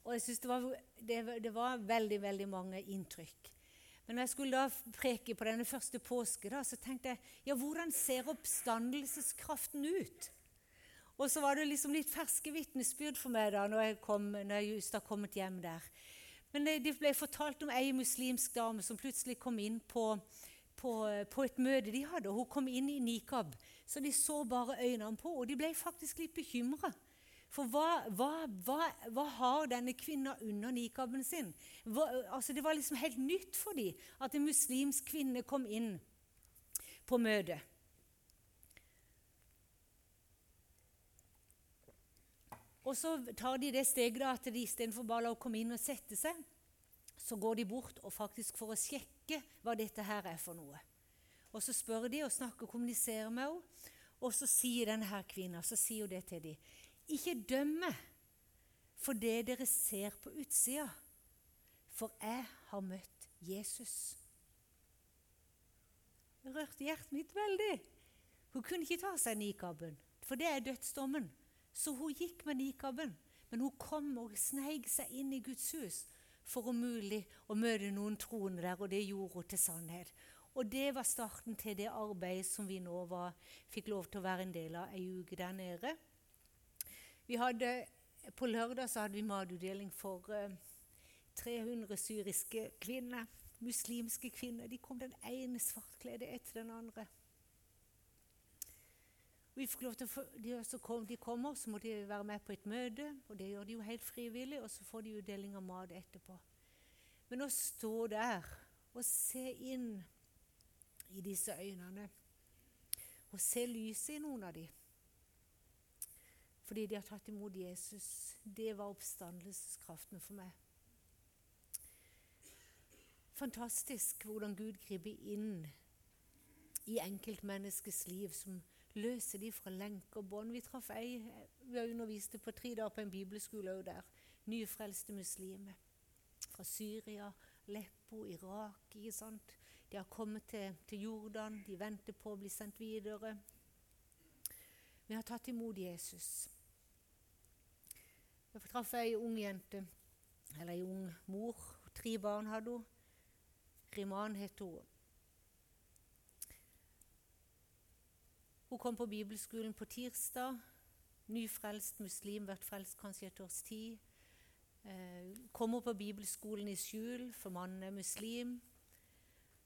Og 0.07 0.15
jeg 0.15 0.23
synes 0.23 0.39
det 0.43 0.49
var, 0.49 0.65
det, 1.03 1.19
det 1.43 1.53
var, 1.55 1.83
veldig 1.83 2.23
veldig 2.23 2.49
mange 2.49 2.81
inntrykk. 2.83 3.53
Men 4.07 4.17
når 4.17 4.23
jeg 4.23 4.33
skulle 4.37 4.61
da 4.63 4.93
preke 4.95 5.35
på 5.35 5.47
denne 5.49 5.67
første 5.67 5.99
påske, 5.99 6.51
da, 6.53 6.63
så 6.63 6.79
tenkte 6.79 7.11
jeg 7.11 7.19
ja, 7.49 7.57
hvordan 7.59 7.91
ser 7.93 8.31
oppstandelseskraften 8.31 9.83
ut? 9.83 10.29
Og 11.17 11.31
så 11.33 11.41
var 11.43 11.57
det 11.59 11.65
liksom 11.67 11.95
litt 11.97 12.13
ferske 12.13 12.53
vitnesbyrd 12.55 13.19
for 13.19 13.35
meg 13.35 13.51
da 13.57 13.65
når 13.71 13.83
jeg, 13.83 13.99
kom, 14.05 14.29
når 14.37 14.61
jeg 14.61 14.77
just 14.77 14.95
har 14.95 15.03
kommet 15.03 15.35
hjem 15.35 15.59
der. 15.65 15.91
Men 16.55 16.69
det, 16.85 16.95
ble 17.01 17.11
fortalt 17.17 17.65
om 17.67 17.73
ei 17.75 17.91
muslimsk 17.97 18.55
dame 18.55 18.85
som 18.87 19.01
plutselig 19.01 19.41
kom 19.43 19.59
inn 19.59 19.81
på, 19.91 20.13
på, 20.79 20.93
på, 21.33 21.45
et 21.49 21.59
møte 21.59 21.91
de 21.91 22.05
hadde. 22.07 22.31
Hun 22.33 22.47
kom 22.53 22.71
inn 22.71 22.93
i 22.93 23.01
nikab, 23.03 23.57
så 23.89 24.01
de 24.05 24.13
så 24.15 24.43
bare 24.49 24.79
øynene 24.85 25.19
på. 25.19 25.35
Og 25.35 25.51
de 25.51 25.59
ble 25.59 25.73
faktisk 25.75 26.23
litt 26.23 26.37
bekymra. 26.37 26.93
For 27.53 27.69
hva, 27.73 28.05
hva, 28.13 28.47
hva, 28.67 28.89
hva, 29.15 29.25
har 29.39 29.71
denne 29.71 29.95
kvinna 29.97 30.35
under 30.45 30.75
nikaben 30.75 31.25
sin? 31.25 31.53
Altså, 31.87 32.53
det 32.53 32.65
var 32.65 32.77
liksom 32.77 32.99
helt 33.01 33.19
nytt 33.19 33.57
for 33.57 33.77
dem 33.79 33.97
at 34.21 34.35
en 34.35 34.45
muslimsk 34.45 35.07
kvinne 35.09 35.45
kom 35.47 35.65
inn 35.67 35.95
på 37.07 37.19
møtet. 37.23 37.63
Og 42.87 42.95
så 42.95 43.17
tar 43.35 43.59
de 43.59 43.73
det 43.75 43.83
steget 43.89 44.23
at 44.23 44.45
de 44.47 44.63
istedenfor 44.63 45.07
bare 45.07 45.33
å 45.33 45.39
komme 45.41 45.59
inn 45.59 45.75
og 45.75 45.83
sette 45.83 46.15
seg, 46.19 46.37
så 47.19 47.35
går 47.41 47.59
de 47.59 47.65
bort 47.67 47.99
og 48.07 48.15
faktisk 48.15 48.59
for 48.61 48.71
å 48.71 48.79
sjekke 48.79 49.41
hva 49.65 49.75
dette 49.75 50.05
her 50.07 50.29
er 50.31 50.39
for 50.39 50.55
noe. 50.55 50.79
Og 51.51 51.65
så 51.65 51.75
spør 51.75 52.07
de 52.13 52.23
og 52.23 52.31
snakker 52.31 52.67
og 52.67 52.77
kommuniserer 52.77 53.33
med 53.33 53.49
henne. 53.49 53.93
Og 54.25 54.33
så 54.33 54.47
sier 54.49 54.89
denne 54.89 55.05
her 55.11 55.27
kvinna 55.29 55.61
så 55.67 55.77
sier 55.77 56.07
hun 56.07 56.13
det 56.15 56.23
til 56.31 56.41
dem. 56.41 56.69
Ikke 57.13 57.37
dømme 57.49 57.93
for 58.99 59.15
det 59.15 59.45
dere 59.47 59.67
ser 59.69 60.15
på 60.23 60.33
utsida, 60.41 60.89
for 61.95 62.13
jeg 62.23 62.45
har 62.71 62.83
møtt 62.83 63.29
Jesus. 63.47 64.17
Det 66.43 66.55
rørte 66.55 66.87
hjertet 66.87 67.13
mitt 67.15 67.35
veldig. 67.35 67.77
Hun 68.55 68.65
kunne 68.65 68.87
ikke 68.87 69.03
ta 69.03 69.13
seg 69.21 69.39
nikaben, 69.39 69.97
for 70.25 70.39
det 70.39 70.49
er 70.49 70.65
dødsdommen. 70.65 71.29
Så 71.77 71.93
hun 71.93 72.15
gikk 72.17 72.47
med 72.49 72.57
nikaben, 72.57 73.13
men 73.51 73.61
hun 73.61 73.75
kom 73.79 74.09
og 74.23 74.37
sneik 74.41 74.89
seg 74.89 75.13
inn 75.13 75.35
i 75.37 75.43
Guds 75.45 75.69
hus 75.77 76.05
for 76.47 76.71
om 76.71 76.79
mulig 76.79 77.25
å 77.51 77.57
møte 77.59 77.91
noen 77.93 78.17
troende 78.23 78.63
der, 78.63 78.79
og 78.79 78.91
det 78.91 79.03
gjorde 79.03 79.35
hun 79.35 79.49
til 79.51 79.61
sannhet. 79.61 80.13
Og 80.57 80.71
det 80.73 80.93
var 80.97 81.05
starten 81.05 81.57
til 81.59 81.77
det 81.77 81.91
arbeidet 81.91 82.47
som 82.49 82.69
vi 82.69 82.79
nå 82.81 83.03
var, 83.11 83.35
fikk 83.69 83.91
lov 83.93 84.07
til 84.09 84.23
å 84.23 84.27
være 84.27 84.47
en 84.47 84.55
del 84.55 84.79
av 84.79 84.95
ei 84.97 85.05
uke 85.21 85.37
der 85.37 85.53
nede. 85.53 85.93
Vi 87.27 87.35
hadde, 87.35 87.87
på 88.37 88.47
lørdag 88.47 88.91
så 88.91 89.01
hadde 89.01 89.19
vi 89.19 89.23
matutdeling 89.27 89.93
for 89.95 90.31
eh, 90.31 90.51
300 91.35 91.97
syriske 91.97 92.71
kvinner. 92.81 93.27
Muslimske 93.59 94.31
kvinner. 94.31 94.67
De 94.67 94.79
kom 94.79 95.01
den 95.01 95.15
ene 95.27 95.59
svartkledde 95.59 96.29
etter 96.29 96.61
den 96.61 96.71
andre. 96.71 97.07
Vi 99.57 99.67
fikk 99.67 99.83
lov 99.87 99.95
til 99.97 100.07
å, 100.07 100.25
de, 100.37 100.79
kom, 100.85 101.07
de 101.09 101.17
kommer, 101.17 101.55
så 101.57 101.71
må 101.73 101.81
de 101.83 101.97
være 102.09 102.25
med 102.29 102.43
på 102.45 102.53
et 102.53 102.67
møte, 102.69 103.09
og 103.29 103.39
det 103.41 103.49
gjør 103.49 103.65
de 103.65 103.79
jo 103.79 103.87
helt 103.89 104.05
frivillig, 104.05 104.61
og 104.63 104.71
så 104.71 104.85
får 104.85 105.07
de 105.07 105.15
utdeling 105.19 105.57
av 105.57 105.65
mat 105.65 105.95
etterpå. 105.97 106.37
Men 107.31 107.47
å 107.47 107.49
stå 107.51 107.95
der 108.13 108.45
og 108.93 109.03
se 109.05 109.49
inn 109.73 109.95
i 111.17 111.25
disse 111.25 111.57
øynene 111.57 112.07
og 113.33 113.41
se 113.43 113.65
lyset 113.67 114.17
i 114.17 114.23
noen 114.23 114.45
av 114.47 114.55
dem 114.55 114.69
fordi 116.67 116.87
de 116.87 116.99
har 116.99 117.07
tatt 117.07 117.29
imot 117.31 117.57
Jesus. 117.57 118.37
Det 118.43 118.73
var 118.79 118.91
oppstandelseskraften 118.91 120.21
for 120.21 120.39
meg. 120.41 120.51
Fantastisk 123.37 124.25
hvordan 124.25 124.57
Gud 124.57 124.79
griper 124.83 125.13
inn 125.29 125.67
i 126.87 126.99
enkeltmenneskets 127.03 128.07
liv, 128.09 128.33
som 128.33 128.63
løser 128.97 129.39
de 129.39 129.51
fra 129.53 129.71
lenker 129.71 130.23
og 130.23 130.31
bånd. 130.31 130.55
Vi 130.55 130.63
traff 130.65 130.91
ei 130.95 131.19
vi 131.67 131.83
underviste 131.83 132.39
på 132.39 132.55
tre 132.57 132.75
dager 132.75 132.95
på 132.95 133.05
en 133.05 133.13
bibelskole 133.13 133.75
òg 133.77 133.85
der. 133.91 134.03
Nyfrelste 134.47 135.13
muslimer 135.13 135.77
fra 136.49 136.65
Syria, 136.65 137.31
Leppo, 137.67 138.25
Irak. 138.27 138.95
ikke 138.95 139.13
sant? 139.13 139.57
De 139.93 139.97
har 139.97 140.05
kommet 140.11 140.43
til, 140.49 140.75
til 140.87 141.01
Jordan, 141.01 141.65
de 141.67 141.79
venter 141.79 142.13
på 142.13 142.33
å 142.33 142.41
bli 142.41 142.49
sendt 142.49 142.81
videre. 142.81 143.37
Vi 145.07 145.15
har 145.15 145.23
tatt 145.23 145.49
imot 145.49 145.79
Jesus. 145.79 146.49
Jeg 148.57 148.71
traff 148.71 148.95
ei 148.97 149.11
ung 149.21 149.35
jente, 149.37 149.83
eller 150.57 150.73
ei 150.73 150.83
ung 150.83 151.11
mor, 151.29 151.59
Tre 151.97 152.19
barn 152.19 152.47
hadde 152.47 152.71
hun. 152.71 152.87
Riman 153.97 154.37
het 154.37 154.61
hun. 154.61 154.81
Hun 158.69 158.79
kom 158.79 158.97
på 158.97 159.07
bibelskolen 159.07 159.75
på 159.75 159.85
tirsdag. 159.85 160.57
Nyfrelst 161.27 162.01
muslim, 162.01 162.49
vært 162.49 162.65
frelst 162.65 162.97
kanskje 162.97 163.27
et 163.27 163.41
års 163.41 163.63
tid. 163.63 163.99
Eh, 164.85 165.37
kommer 165.53 165.81
på 165.81 165.93
bibelskolen 165.93 166.69
i 166.69 166.77
skjul, 166.77 167.33
for 167.33 167.51
mannen 167.51 167.83
er 167.83 167.91
muslim. 167.91 168.61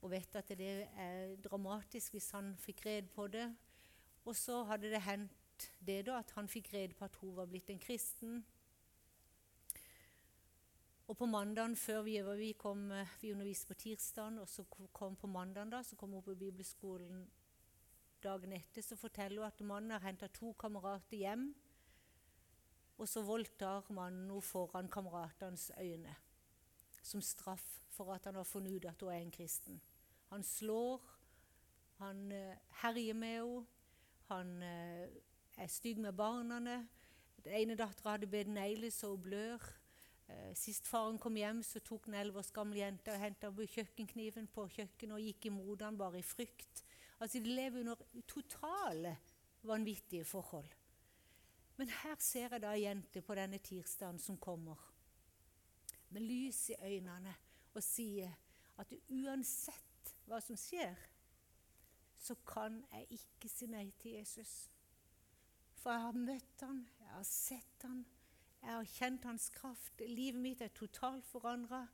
Og 0.01 0.11
vet 0.11 0.35
at 0.35 0.47
det 0.47 0.87
er 0.97 1.35
dramatisk 1.35 2.11
hvis 2.11 2.31
han 2.31 2.57
fikk 2.57 2.85
red 2.85 3.11
på 3.15 3.27
det. 3.27 3.47
Og 4.25 4.35
så 4.35 4.63
hadde 4.63 4.91
det 4.91 5.01
hendt 5.01 5.71
det 5.79 6.05
da, 6.05 6.19
at 6.19 6.31
han 6.35 6.47
fikk 6.47 6.73
red 6.73 6.89
på 6.99 7.05
at 7.05 7.15
hun 7.15 7.35
var 7.35 7.45
blitt 7.45 7.69
en 7.69 7.79
kristen. 7.79 8.43
Og 11.11 11.17
på 11.19 11.27
mandagen 11.27 11.73
før 11.75 12.05
vi, 12.07 12.13
vi 12.39 12.53
kom, 12.55 12.85
eh, 12.95 13.07
vi 13.19 13.33
underviste 13.33 13.67
på 13.67 13.75
tirsdagen, 13.81 14.37
og 14.39 14.47
så 14.47 14.63
kom 14.95 15.15
på 15.19 15.27
mandagen 15.27 15.73
da, 15.73 15.81
så 15.83 15.97
kom 15.99 16.13
hun 16.15 16.23
på 16.23 16.37
bibelskolen 16.39 17.25
dagen 18.23 18.53
etter, 18.55 18.81
så 18.85 18.95
forteller 18.95 19.41
hun 19.41 19.47
at 19.49 19.63
mannen 19.65 19.91
har 19.91 20.05
henta 20.05 20.29
to 20.31 20.53
kamerater 20.53 21.17
hjem. 21.17 21.49
Og 22.97 23.09
så 23.09 23.25
voldtar 23.27 23.89
mannen 23.91 24.29
henne 24.29 24.41
foran 24.45 24.87
kameratenes 24.87 25.71
øyne 25.81 26.15
som 27.03 27.21
straff 27.21 27.81
for 27.89 28.13
at 28.13 28.25
han 28.25 28.35
har 28.35 28.47
funnet 28.47 28.77
ut 28.77 28.85
at 28.85 29.01
hun 29.01 29.11
er 29.11 29.19
en 29.19 29.31
kristen. 29.31 29.81
Han 30.29 30.43
slår, 30.43 31.01
han 31.97 32.31
uh, 32.31 32.55
herjer 32.83 33.13
med 33.13 33.35
henne, 33.41 33.65
han 34.29 34.55
uh, 34.63 35.19
er 35.57 35.67
stygg 35.67 35.99
med 35.99 36.13
barna. 36.13 36.59
Den 37.43 37.53
ene 37.57 37.75
dattera 37.75 38.15
hadde 38.15 38.31
bedt 38.31 38.53
negler 38.53 38.93
så 38.93 39.11
hun 39.11 39.21
blør. 39.21 39.80
Eh, 40.31 40.53
sist 40.55 40.87
faren 40.87 41.19
kom 41.19 41.35
hjem, 41.35 41.61
så 41.63 41.81
tok 41.83 42.07
den 42.07 42.15
elleve 42.19 42.41
års 42.41 42.51
gamle 42.55 42.79
jenta 42.79 43.15
og 43.15 43.23
henta 43.23 43.51
kjøkkenkniven 43.51 44.47
på 44.53 44.67
kjøkkenet 44.77 45.17
og 45.17 45.25
gikk 45.25 45.49
imot 45.51 45.83
han 45.83 45.99
bare 45.99 46.21
i 46.21 46.25
frykt. 46.25 46.83
Altså, 47.19 47.39
De 47.39 47.55
lever 47.55 47.81
under 47.81 47.95
totale 48.27 49.17
vanvittige 49.63 50.25
forhold. 50.25 50.69
Men 51.77 51.89
her 51.89 52.15
ser 52.19 52.51
jeg 52.51 52.61
da 52.61 52.73
ei 52.75 52.85
jente 52.85 53.21
på 53.25 53.35
denne 53.35 53.57
tirsdagen 53.57 54.19
som 54.19 54.37
kommer 54.37 54.77
med 56.11 56.21
lys 56.21 56.69
i 56.69 56.75
øynene 56.83 57.33
og 57.73 57.83
sier 57.83 58.33
at 58.77 58.93
uansett 59.09 60.11
hva 60.27 60.41
som 60.43 60.57
skjer, 60.59 60.97
så 62.21 62.35
kan 62.45 62.81
jeg 62.91 63.17
ikke 63.17 63.49
si 63.49 63.69
nei 63.71 63.87
til 64.01 64.19
Jesus. 64.19 64.69
For 65.81 65.93
jeg 65.93 66.03
har 66.05 66.17
møtt 66.17 66.65
han, 66.65 66.83
jeg 66.99 67.13
har 67.15 67.25
sett 67.25 67.85
han, 67.87 68.03
jeg 68.61 68.73
har 68.73 68.83
kjent 68.83 69.25
hans 69.25 69.49
kraft. 69.49 70.01
Livet 70.07 70.41
mitt 70.41 70.61
er 70.61 70.67
totalt 70.67 71.25
forandra. 71.25 71.87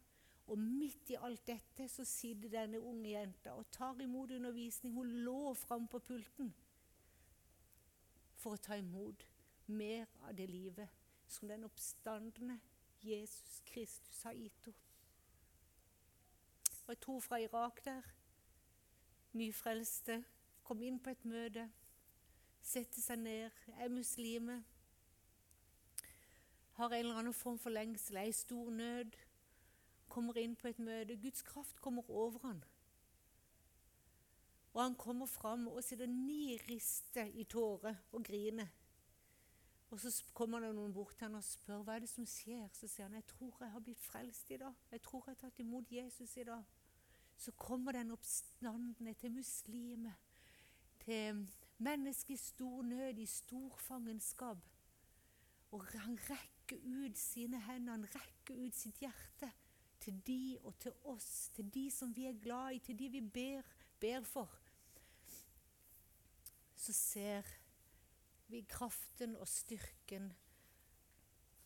Og 0.48 0.60
midt 0.60 1.10
i 1.12 1.18
alt 1.20 1.44
dette 1.48 1.90
så 1.92 2.06
sitter 2.08 2.50
denne 2.50 2.80
unge 2.80 3.10
jenta 3.10 3.52
og 3.60 3.68
tar 3.72 4.00
imot 4.04 4.32
undervisning. 4.32 4.94
Hun 4.96 5.12
lå 5.26 5.54
framme 5.54 5.88
på 5.92 6.00
pulten 6.00 6.54
for 8.38 8.56
å 8.56 8.62
ta 8.62 8.78
imot 8.80 9.26
mer 9.68 10.06
av 10.24 10.36
det 10.38 10.48
livet 10.48 10.88
som 11.28 11.50
den 11.52 11.66
oppstandende 11.68 12.60
Jesus 13.04 13.60
Kristus 13.68 14.22
har 14.24 14.38
gitt 14.38 14.70
henne. 14.70 14.84
Og 16.88 17.00
tror 17.04 17.20
fra 17.20 17.42
Irak 17.44 17.82
der, 17.84 18.06
nyfrelste, 19.36 20.22
kom 20.64 20.80
inn 20.88 21.02
på 21.04 21.12
et 21.12 21.26
møte, 21.28 21.66
sette 22.64 23.04
seg 23.04 23.20
ned, 23.20 23.52
er 23.76 23.92
muslimer 23.92 24.64
har 26.78 26.94
en 26.94 27.06
eller 27.06 27.20
annen 27.20 27.34
form 27.34 27.58
for 27.60 27.74
lengsel, 27.74 28.18
er 28.18 28.30
i 28.30 28.32
stor 28.36 28.70
nød, 28.72 29.16
kommer 30.08 30.38
inn 30.38 30.56
på 30.56 30.70
et 30.70 30.80
møte. 30.80 31.18
Guds 31.18 31.42
kraft 31.42 31.82
kommer 31.82 32.10
over 32.10 32.40
han. 32.44 32.64
Og 34.74 34.84
han 34.84 34.96
kommer 34.96 35.26
fram 35.26 35.68
og 35.72 35.82
sitter 35.84 36.06
niriste 36.06 37.24
i 37.34 37.48
tårer 37.50 37.98
og 38.12 38.24
griner. 38.24 38.70
Og 39.90 40.00
så 40.00 40.12
kommer 40.36 40.62
det 40.62 40.74
noen 40.76 40.94
bort 40.94 41.16
til 41.18 41.26
han 41.26 41.40
og 41.40 41.46
spør 41.48 41.82
hva 41.88 41.96
er 41.96 42.04
det 42.06 42.12
som 42.12 42.28
skjer. 42.30 42.68
Så 42.76 42.90
sier 42.92 43.08
han 43.08 43.18
jeg 43.18 43.26
tror 43.32 43.56
jeg 43.64 43.74
har 43.74 43.84
blitt 43.84 44.04
frelst 44.04 44.52
i 44.52 44.60
dag. 44.62 44.76
Jeg 44.92 45.02
tror 45.02 45.24
jeg 45.26 45.34
har 45.34 45.48
tatt 45.48 45.64
imot 45.64 45.92
Jesus 45.92 46.36
i 46.38 46.46
dag. 46.46 46.76
Så 47.38 47.54
kommer 47.58 47.98
den 47.98 48.12
oppstandende 48.12 49.14
til 49.14 49.32
muslimer, 49.32 50.18
til 51.06 51.48
mennesker 51.78 52.34
i 52.34 52.38
stor 52.38 52.82
nød, 52.84 53.18
i 53.18 53.26
stor 53.26 53.78
fangenskap. 53.78 54.62
Og 55.72 55.86
han 55.94 56.20
rekker 56.30 56.57
rekker 56.68 57.06
ut 57.06 57.18
sine 57.18 57.60
hender, 57.60 57.92
han 57.92 58.06
rekker 58.06 58.56
ut 58.56 58.76
sitt 58.76 59.00
hjerte 59.00 59.52
til 60.00 60.22
de 60.28 60.58
og 60.64 60.76
til 60.80 60.92
oss, 61.04 61.50
til 61.56 61.70
de 61.74 61.90
som 61.92 62.16
vi 62.16 62.26
er 62.26 62.40
glad 62.42 62.76
i, 62.76 62.80
til 62.80 62.98
de 63.00 63.10
vi 63.10 63.22
ber, 63.22 63.62
ber 64.00 64.24
for, 64.24 64.52
så 66.76 66.94
ser 66.94 67.44
vi 68.48 68.62
kraften 68.68 69.36
og 69.36 69.48
styrken 69.48 70.34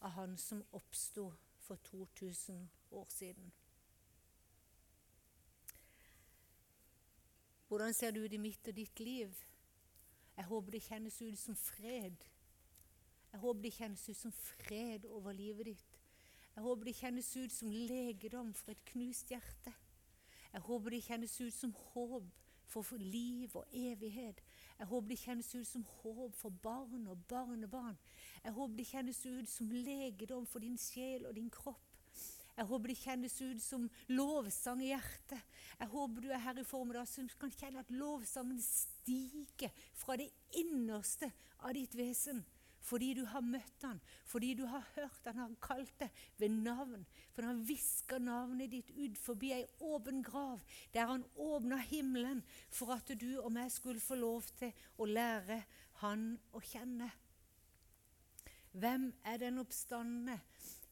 av 0.01 0.09
Han 0.15 0.37
som 0.37 0.63
oppsto 0.73 1.31
for 1.57 1.75
2000 1.75 2.69
år 2.91 3.07
siden. 3.09 3.51
Hvordan 7.67 7.93
ser 7.93 8.11
det 8.11 8.23
ut 8.23 8.33
i 8.33 8.37
mitt 8.37 8.67
og 8.67 8.75
ditt 8.75 8.99
liv? 8.99 9.35
Jeg 10.37 10.45
håper 10.45 10.71
det 10.71 10.81
kjennes 10.81 11.21
ut 11.21 11.37
som 11.39 11.55
fred 11.55 12.30
jeg 13.31 13.39
håper 13.39 13.63
det 13.63 13.73
kjennes 13.73 14.09
ut 14.09 14.17
som 14.17 14.31
fred 14.35 15.05
over 15.07 15.35
livet 15.35 15.71
ditt. 15.71 15.97
Jeg 16.55 16.63
håper 16.65 16.89
det 16.89 16.97
kjennes 16.97 17.29
ut 17.37 17.53
som 17.55 17.71
legedom 17.71 18.51
for 18.53 18.73
et 18.73 18.85
knust 18.91 19.31
hjerte. 19.31 19.73
Jeg 20.51 20.63
håper 20.65 20.91
det 20.91 21.03
kjennes 21.05 21.35
ut 21.39 21.55
som 21.55 21.75
håp 21.93 22.27
for 22.71 22.97
liv 22.99 23.55
og 23.55 23.67
evighet. 23.75 24.41
Jeg 24.79 24.87
håper 24.87 25.13
det 25.13 25.19
kjennes 25.21 25.55
ut 25.55 25.67
som 25.67 25.85
håp 26.01 26.35
for 26.35 26.59
barn 26.63 27.07
og 27.07 27.23
barnebarn. 27.31 27.97
Jeg 28.43 28.55
håper 28.55 28.77
det 28.77 28.89
kjennes 28.91 29.23
ut 29.25 29.49
som 29.49 29.71
legedom 29.71 30.45
for 30.47 30.63
din 30.63 30.77
sjel 30.79 31.25
og 31.27 31.35
din 31.35 31.49
kropp. 31.51 31.87
Jeg 32.57 32.67
håper 32.67 32.91
det 32.91 32.99
kjennes 32.99 33.35
ut 33.41 33.61
som 33.63 33.89
lovsang 34.11 34.81
i 34.83 34.91
hjertet. 34.91 35.39
Jeg 35.79 35.91
håper 35.93 36.21
du 36.23 36.31
er 36.31 36.43
her 36.43 36.59
i 36.59 36.67
formiddag 36.67 37.07
som 37.07 37.29
kan 37.39 37.53
kjenne 37.55 37.79
at 37.79 37.93
lovsangen 37.95 38.59
stiger 38.61 39.71
fra 39.95 40.19
det 40.19 40.27
innerste 40.59 41.31
av 41.63 41.71
ditt 41.77 41.95
vesen 41.95 42.43
fordi 42.81 43.13
du 43.13 43.21
har 43.29 43.43
møtt 43.45 43.85
han, 43.85 43.99
fordi 44.25 44.53
du 44.57 44.65
har 44.69 44.85
hørt 44.95 45.27
han 45.27 45.39
har 45.43 45.53
kalt 45.61 45.93
deg 46.01 46.21
ved 46.41 46.55
navn. 46.65 47.05
For 47.35 47.45
han 47.45 47.61
visker 47.67 48.21
navnet 48.23 48.73
ditt 48.73 48.91
ut 48.97 49.19
forbi 49.21 49.53
ei 49.55 49.65
åpen 49.85 50.23
grav, 50.25 50.61
der 50.93 51.11
han 51.13 51.25
åpna 51.35 51.77
himmelen 51.91 52.41
for 52.69 52.95
at 52.97 53.13
du 53.21 53.29
og 53.39 53.51
meg 53.53 53.71
skulle 53.73 54.03
få 54.03 54.17
lov 54.19 54.49
til 54.59 54.73
å 54.97 55.09
lære 55.09 55.61
han 56.01 56.33
å 56.51 56.63
kjenne. 56.65 57.11
Hvem 58.71 59.11
er 59.27 59.37
den 59.37 59.59
oppstandende? 59.61 60.39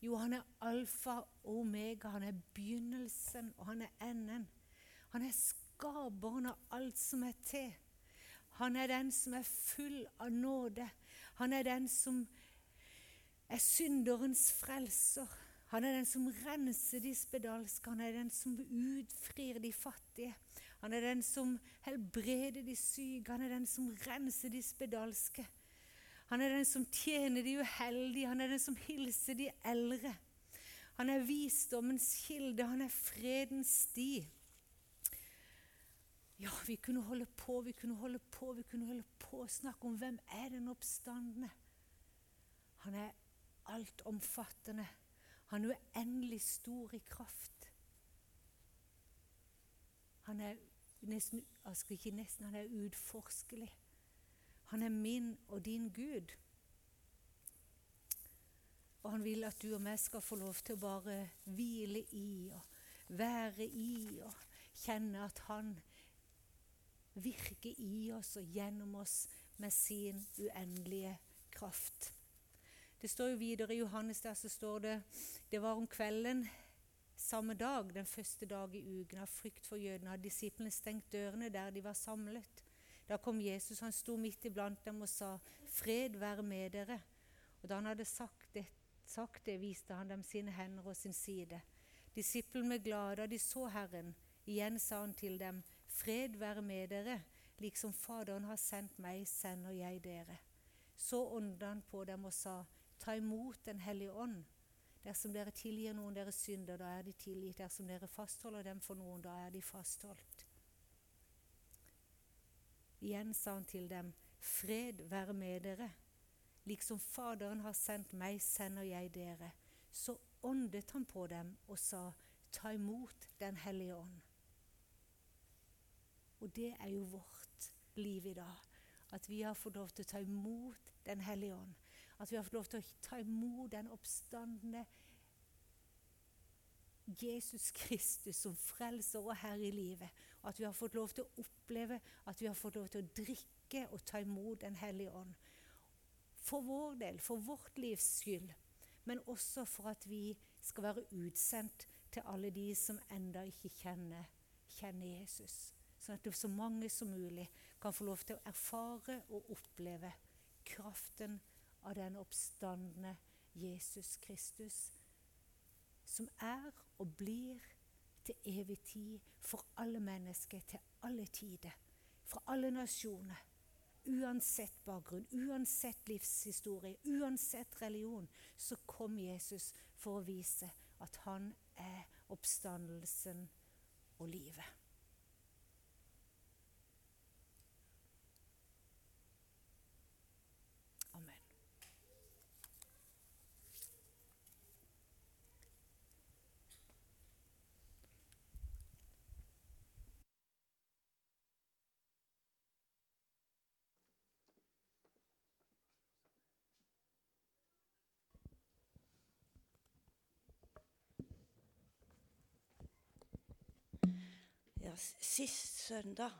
Jo, 0.03 0.15
han 0.19 0.33
er 0.33 0.47
alfa 0.67 1.19
og 1.43 1.61
omega. 1.61 2.11
Han 2.13 2.23
er 2.23 2.39
begynnelsen, 2.55 3.53
og 3.57 3.71
han 3.71 3.81
er 3.81 4.09
enden. 4.09 4.47
Han 5.11 5.25
er 5.25 5.35
skaperen 5.35 6.51
av 6.51 6.75
alt 6.75 6.99
som 6.99 7.23
er 7.27 7.35
til. 7.47 7.71
Han 8.59 8.75
er 8.75 8.91
den 8.91 9.11
som 9.15 9.35
er 9.39 9.47
full 9.47 10.01
av 10.19 10.31
nåde. 10.31 10.87
Han 11.39 11.53
er 11.55 11.63
den 11.63 11.87
som 11.87 12.25
er 13.49 13.61
synderens 13.63 14.49
frelser. 14.59 15.27
Han 15.71 15.85
er 15.87 15.93
den 15.95 16.05
som 16.05 16.25
renser 16.45 16.99
de 16.99 17.13
spedalske. 17.15 17.89
Han 17.89 18.01
er 18.03 18.11
den 18.11 18.31
som 18.33 18.57
utfrir 18.59 19.61
de 19.63 19.71
fattige. 19.73 20.33
Han 20.81 20.93
er 20.93 21.05
den 21.05 21.23
som 21.23 21.53
helbreder 21.85 22.65
de 22.65 22.75
syke. 22.75 23.31
Han 23.31 23.45
er 23.45 23.53
den 23.53 23.67
som 23.67 23.87
renser 24.07 24.51
de 24.51 24.63
spedalske. 24.63 25.47
Han 26.27 26.41
er 26.41 26.57
den 26.57 26.65
som 26.65 26.85
tjener 26.85 27.43
de 27.43 27.55
uheldige. 27.61 28.27
Han 28.27 28.41
er 28.41 28.51
den 28.51 28.59
som 28.59 28.75
hilser 28.75 29.39
de 29.39 29.47
eldre. 29.65 30.11
Han 30.97 31.09
er 31.09 31.23
visdommens 31.23 32.09
kilde. 32.25 32.67
Han 32.67 32.81
er 32.81 32.91
fredens 32.91 33.71
sti. 33.85 34.27
Ja, 36.39 36.51
vi 36.67 36.75
kunne 36.75 37.01
holde 37.01 37.25
på, 37.25 37.61
vi 37.61 37.71
kunne 37.71 37.95
holde 37.95 38.19
på, 38.19 38.53
vi 38.53 38.63
kunne 38.63 38.85
holde 38.87 39.03
på 39.19 39.41
å 39.43 39.47
snakke 39.51 39.87
om 39.87 39.97
hvem 39.99 40.19
er 40.39 40.53
den 40.53 40.71
oppstandende. 40.71 41.49
Han 42.85 42.95
er 42.95 43.11
altomfattende. 43.73 44.87
Han 45.51 45.65
er 45.65 45.75
uendelig 45.75 46.41
stor 46.41 46.95
i 46.95 47.01
kraft. 47.09 47.67
Han 50.29 50.39
er 50.39 50.55
nesten, 51.01 51.43
altså 51.65 51.93
ikke 51.93 52.11
nesten, 52.15 52.45
han 52.45 52.55
er 52.55 52.71
utforskelig. 52.85 53.69
Han 54.71 54.83
er 54.83 54.89
min 54.89 55.37
og 55.47 55.65
din 55.65 55.89
Gud. 55.89 56.31
Og 59.03 59.11
han 59.11 59.23
vil 59.23 59.43
at 59.43 59.61
du 59.61 59.73
og 59.73 59.81
meg 59.81 59.99
skal 59.99 60.21
få 60.21 60.37
lov 60.39 60.59
til 60.63 60.77
å 60.77 60.83
bare 60.83 61.19
hvile 61.49 62.03
i 62.15 62.49
og 62.53 63.17
være 63.19 63.65
i 63.65 64.19
og 64.21 64.43
kjenne 64.83 65.23
at 65.25 65.39
han 65.47 65.73
virke 67.23 67.73
i 67.77 68.11
oss 68.15 68.35
og 68.39 68.47
gjennom 68.53 68.95
oss 69.01 69.27
med 69.57 69.73
sin 69.73 70.21
uendelige 70.37 71.17
kraft. 71.51 72.13
Det 73.01 73.09
står 73.09 73.33
jo 73.33 73.35
videre 73.39 73.75
i 73.75 73.79
Johannes 73.79 74.21
der 74.21 74.33
så 74.33 74.49
står 74.49 74.79
det 74.79 74.95
det 75.51 75.61
var 75.61 75.79
om 75.79 75.87
kvelden 75.87 76.47
Samme 77.19 77.53
dag, 77.53 77.93
den 77.93 78.05
første 78.05 78.45
dag 78.45 78.75
i 78.75 79.01
uken, 79.01 79.19
av 79.19 79.27
frykt 79.27 79.65
for 79.67 79.75
jødene, 79.75 80.13
hadde 80.13 80.23
disiplene 80.23 80.71
stengt 80.71 81.11
dørene 81.11 81.49
der 81.51 81.69
de 81.75 81.81
var 81.83 81.93
samlet. 81.93 82.63
Da 83.09 83.17
kom 83.17 83.41
Jesus, 83.43 83.81
han 83.83 83.91
sto 83.91 84.15
midt 84.15 84.45
iblant 84.47 84.85
dem 84.85 85.01
og 85.01 85.09
sa, 85.09 85.37
'Fred 85.67 86.15
være 86.15 86.43
med 86.43 86.71
dere.' 86.71 87.01
Og 87.61 87.69
da 87.69 87.75
han 87.75 87.85
hadde 87.85 88.05
sagt 88.05 88.53
det, 88.53 88.65
sagt 89.05 89.45
det 89.45 89.61
viste 89.61 89.93
han 89.93 90.09
dem 90.09 90.23
sine 90.23 90.51
hender 90.51 90.87
og 90.87 90.95
sin 90.95 91.13
side. 91.13 91.61
Disiplene 92.15 92.69
ble 92.69 92.79
glade 92.79 93.15
da 93.15 93.25
de 93.27 93.39
så 93.39 93.67
Herren. 93.67 94.15
Igjen 94.45 94.79
sa 94.79 95.01
han 95.01 95.13
til 95.13 95.39
dem, 95.39 95.63
'Fred 95.99 96.37
være 96.37 96.61
med 96.61 96.87
dere.' 96.87 97.23
Liksom 97.59 97.93
Faderen 97.93 98.43
har 98.43 98.55
sendt 98.55 98.99
meg, 98.99 99.27
sender 99.27 99.71
jeg 99.71 100.03
dere. 100.03 100.37
Så 100.95 101.27
åndet 101.27 101.67
han 101.67 101.81
på 101.81 102.05
dem 102.05 102.25
og 102.25 102.33
sa, 102.33 102.63
Ta 102.99 103.15
imot 103.15 103.65
Den 103.65 103.79
hellige 103.79 104.13
ånd. 104.13 104.45
Dersom 105.03 105.33
dere 105.33 105.51
tilgir 105.51 105.93
noen 105.93 106.15
deres 106.15 106.35
synder, 106.35 106.77
da 106.77 106.85
er 106.99 107.01
de 107.01 107.11
tilgitt. 107.11 107.57
Dersom 107.57 107.87
dere 107.87 108.07
fastholder 108.07 108.63
dem 108.63 108.79
for 108.81 108.95
noen, 108.95 109.21
da 109.21 109.29
er 109.45 109.49
de 109.49 109.61
fastholdt. 109.61 110.45
Igjen 113.01 113.33
sa 113.33 113.53
han 113.53 113.65
til 113.65 113.89
dem, 113.89 114.13
Fred 114.39 115.03
være 115.09 115.33
med 115.33 115.61
dere. 115.61 115.91
Liksom 116.65 116.99
Faderen 116.99 117.59
har 117.59 117.73
sendt 117.73 118.13
meg, 118.13 118.41
sender 118.41 118.83
jeg 118.87 119.13
dere. 119.15 119.51
Så 119.91 120.17
åndet 120.43 120.91
han 120.91 121.05
på 121.05 121.27
dem 121.27 121.57
og 121.67 121.79
sa, 121.79 122.11
Ta 122.51 122.71
imot 122.71 123.27
Den 123.39 123.57
hellige 123.57 123.95
ånd. 123.95 124.28
Og 126.39 126.55
det 126.55 126.75
er 126.79 126.87
jo 126.87 127.03
vårt 127.03 127.71
liv 127.95 128.25
i 128.25 128.33
dag. 128.33 128.67
At 129.11 129.29
vi 129.29 129.41
har 129.41 129.53
fått 129.53 129.75
lov 129.75 129.89
til 129.89 130.05
å 130.05 130.11
ta 130.11 130.19
imot 130.19 130.95
Den 131.05 131.21
hellige 131.25 131.55
ånd. 131.55 131.73
At 132.19 132.31
vi 132.31 132.35
har 132.35 132.43
fått 132.43 132.53
lov 132.53 132.65
til 132.69 132.79
å 132.79 132.97
ta 133.01 133.17
imot 133.17 133.71
den 133.71 133.87
oppstandende 133.91 134.85
Jesus 137.21 137.71
Kristus 137.71 138.35
som 138.35 138.55
frelser 138.55 139.23
og 139.23 139.37
herre 139.41 139.65
i 139.65 139.71
livet. 139.71 140.09
Og 140.41 140.49
at 140.49 140.59
vi 140.59 140.67
har 140.67 140.75
fått 140.75 140.93
lov 140.93 141.13
til 141.15 141.25
å 141.25 141.41
oppleve 141.41 141.99
at 142.29 142.41
vi 142.41 142.47
har 142.47 142.57
fått 142.57 142.75
lov 142.75 142.89
til 142.91 143.03
å 143.03 143.13
drikke 143.17 143.85
og 143.95 144.05
ta 144.05 144.21
imot 144.21 144.61
Den 144.61 144.75
hellige 144.75 145.15
ånd. 145.15 145.33
For 146.35 146.61
vår 146.61 146.99
del, 146.99 147.19
for 147.19 147.37
vårt 147.37 147.77
livs 147.77 148.05
skyld, 148.19 148.53
men 149.05 149.23
også 149.27 149.65
for 149.65 149.89
at 149.89 150.05
vi 150.07 150.37
skal 150.61 150.83
være 150.83 151.07
utsendt 151.11 151.87
til 152.11 152.25
alle 152.25 152.49
de 152.49 152.75
som 152.75 152.99
enda 153.11 153.43
ikke 153.47 153.69
kjenner, 153.69 154.29
kjenner 154.79 155.19
Jesus. 155.19 155.78
Sånn 156.09 156.17
at 156.17 156.27
så 156.33 156.49
mange 156.49 156.87
som 156.89 157.11
mulig 157.13 157.43
kan 157.77 157.93
få 157.93 158.07
lov 158.07 158.23
til 158.25 158.39
å 158.39 158.49
erfare 158.49 159.19
og 159.29 159.51
oppleve 159.53 160.09
kraften 160.65 161.35
av 161.85 161.93
den 161.99 162.15
oppstandende 162.17 163.11
Jesus 163.53 164.15
Kristus, 164.17 164.77
som 166.09 166.25
er 166.41 166.71
og 166.97 167.13
blir 167.19 167.61
til 168.25 168.41
evig 168.55 168.79
tid 168.89 169.29
for 169.37 169.61
alle 169.77 170.01
mennesker 170.01 170.65
til 170.73 170.81
alle 171.05 171.27
tider, 171.29 171.77
fra 172.25 172.41
alle 172.55 172.73
nasjoner. 172.73 173.45
Uansett 174.09 174.81
bakgrunn, 174.89 175.29
uansett 175.29 176.09
livshistorie, 176.09 176.97
uansett 177.05 177.77
religion, 177.83 178.25
så 178.57 178.81
kom 178.89 179.21
Jesus 179.21 179.69
for 179.93 180.23
å 180.23 180.25
vise 180.25 180.73
at 181.05 181.21
han 181.29 181.51
er 181.77 182.09
oppstandelsen 182.33 183.45
og 184.17 184.33
livet. 184.33 184.78
Ja, 214.89 214.95
sist 215.19 215.87
søndag 215.87 216.31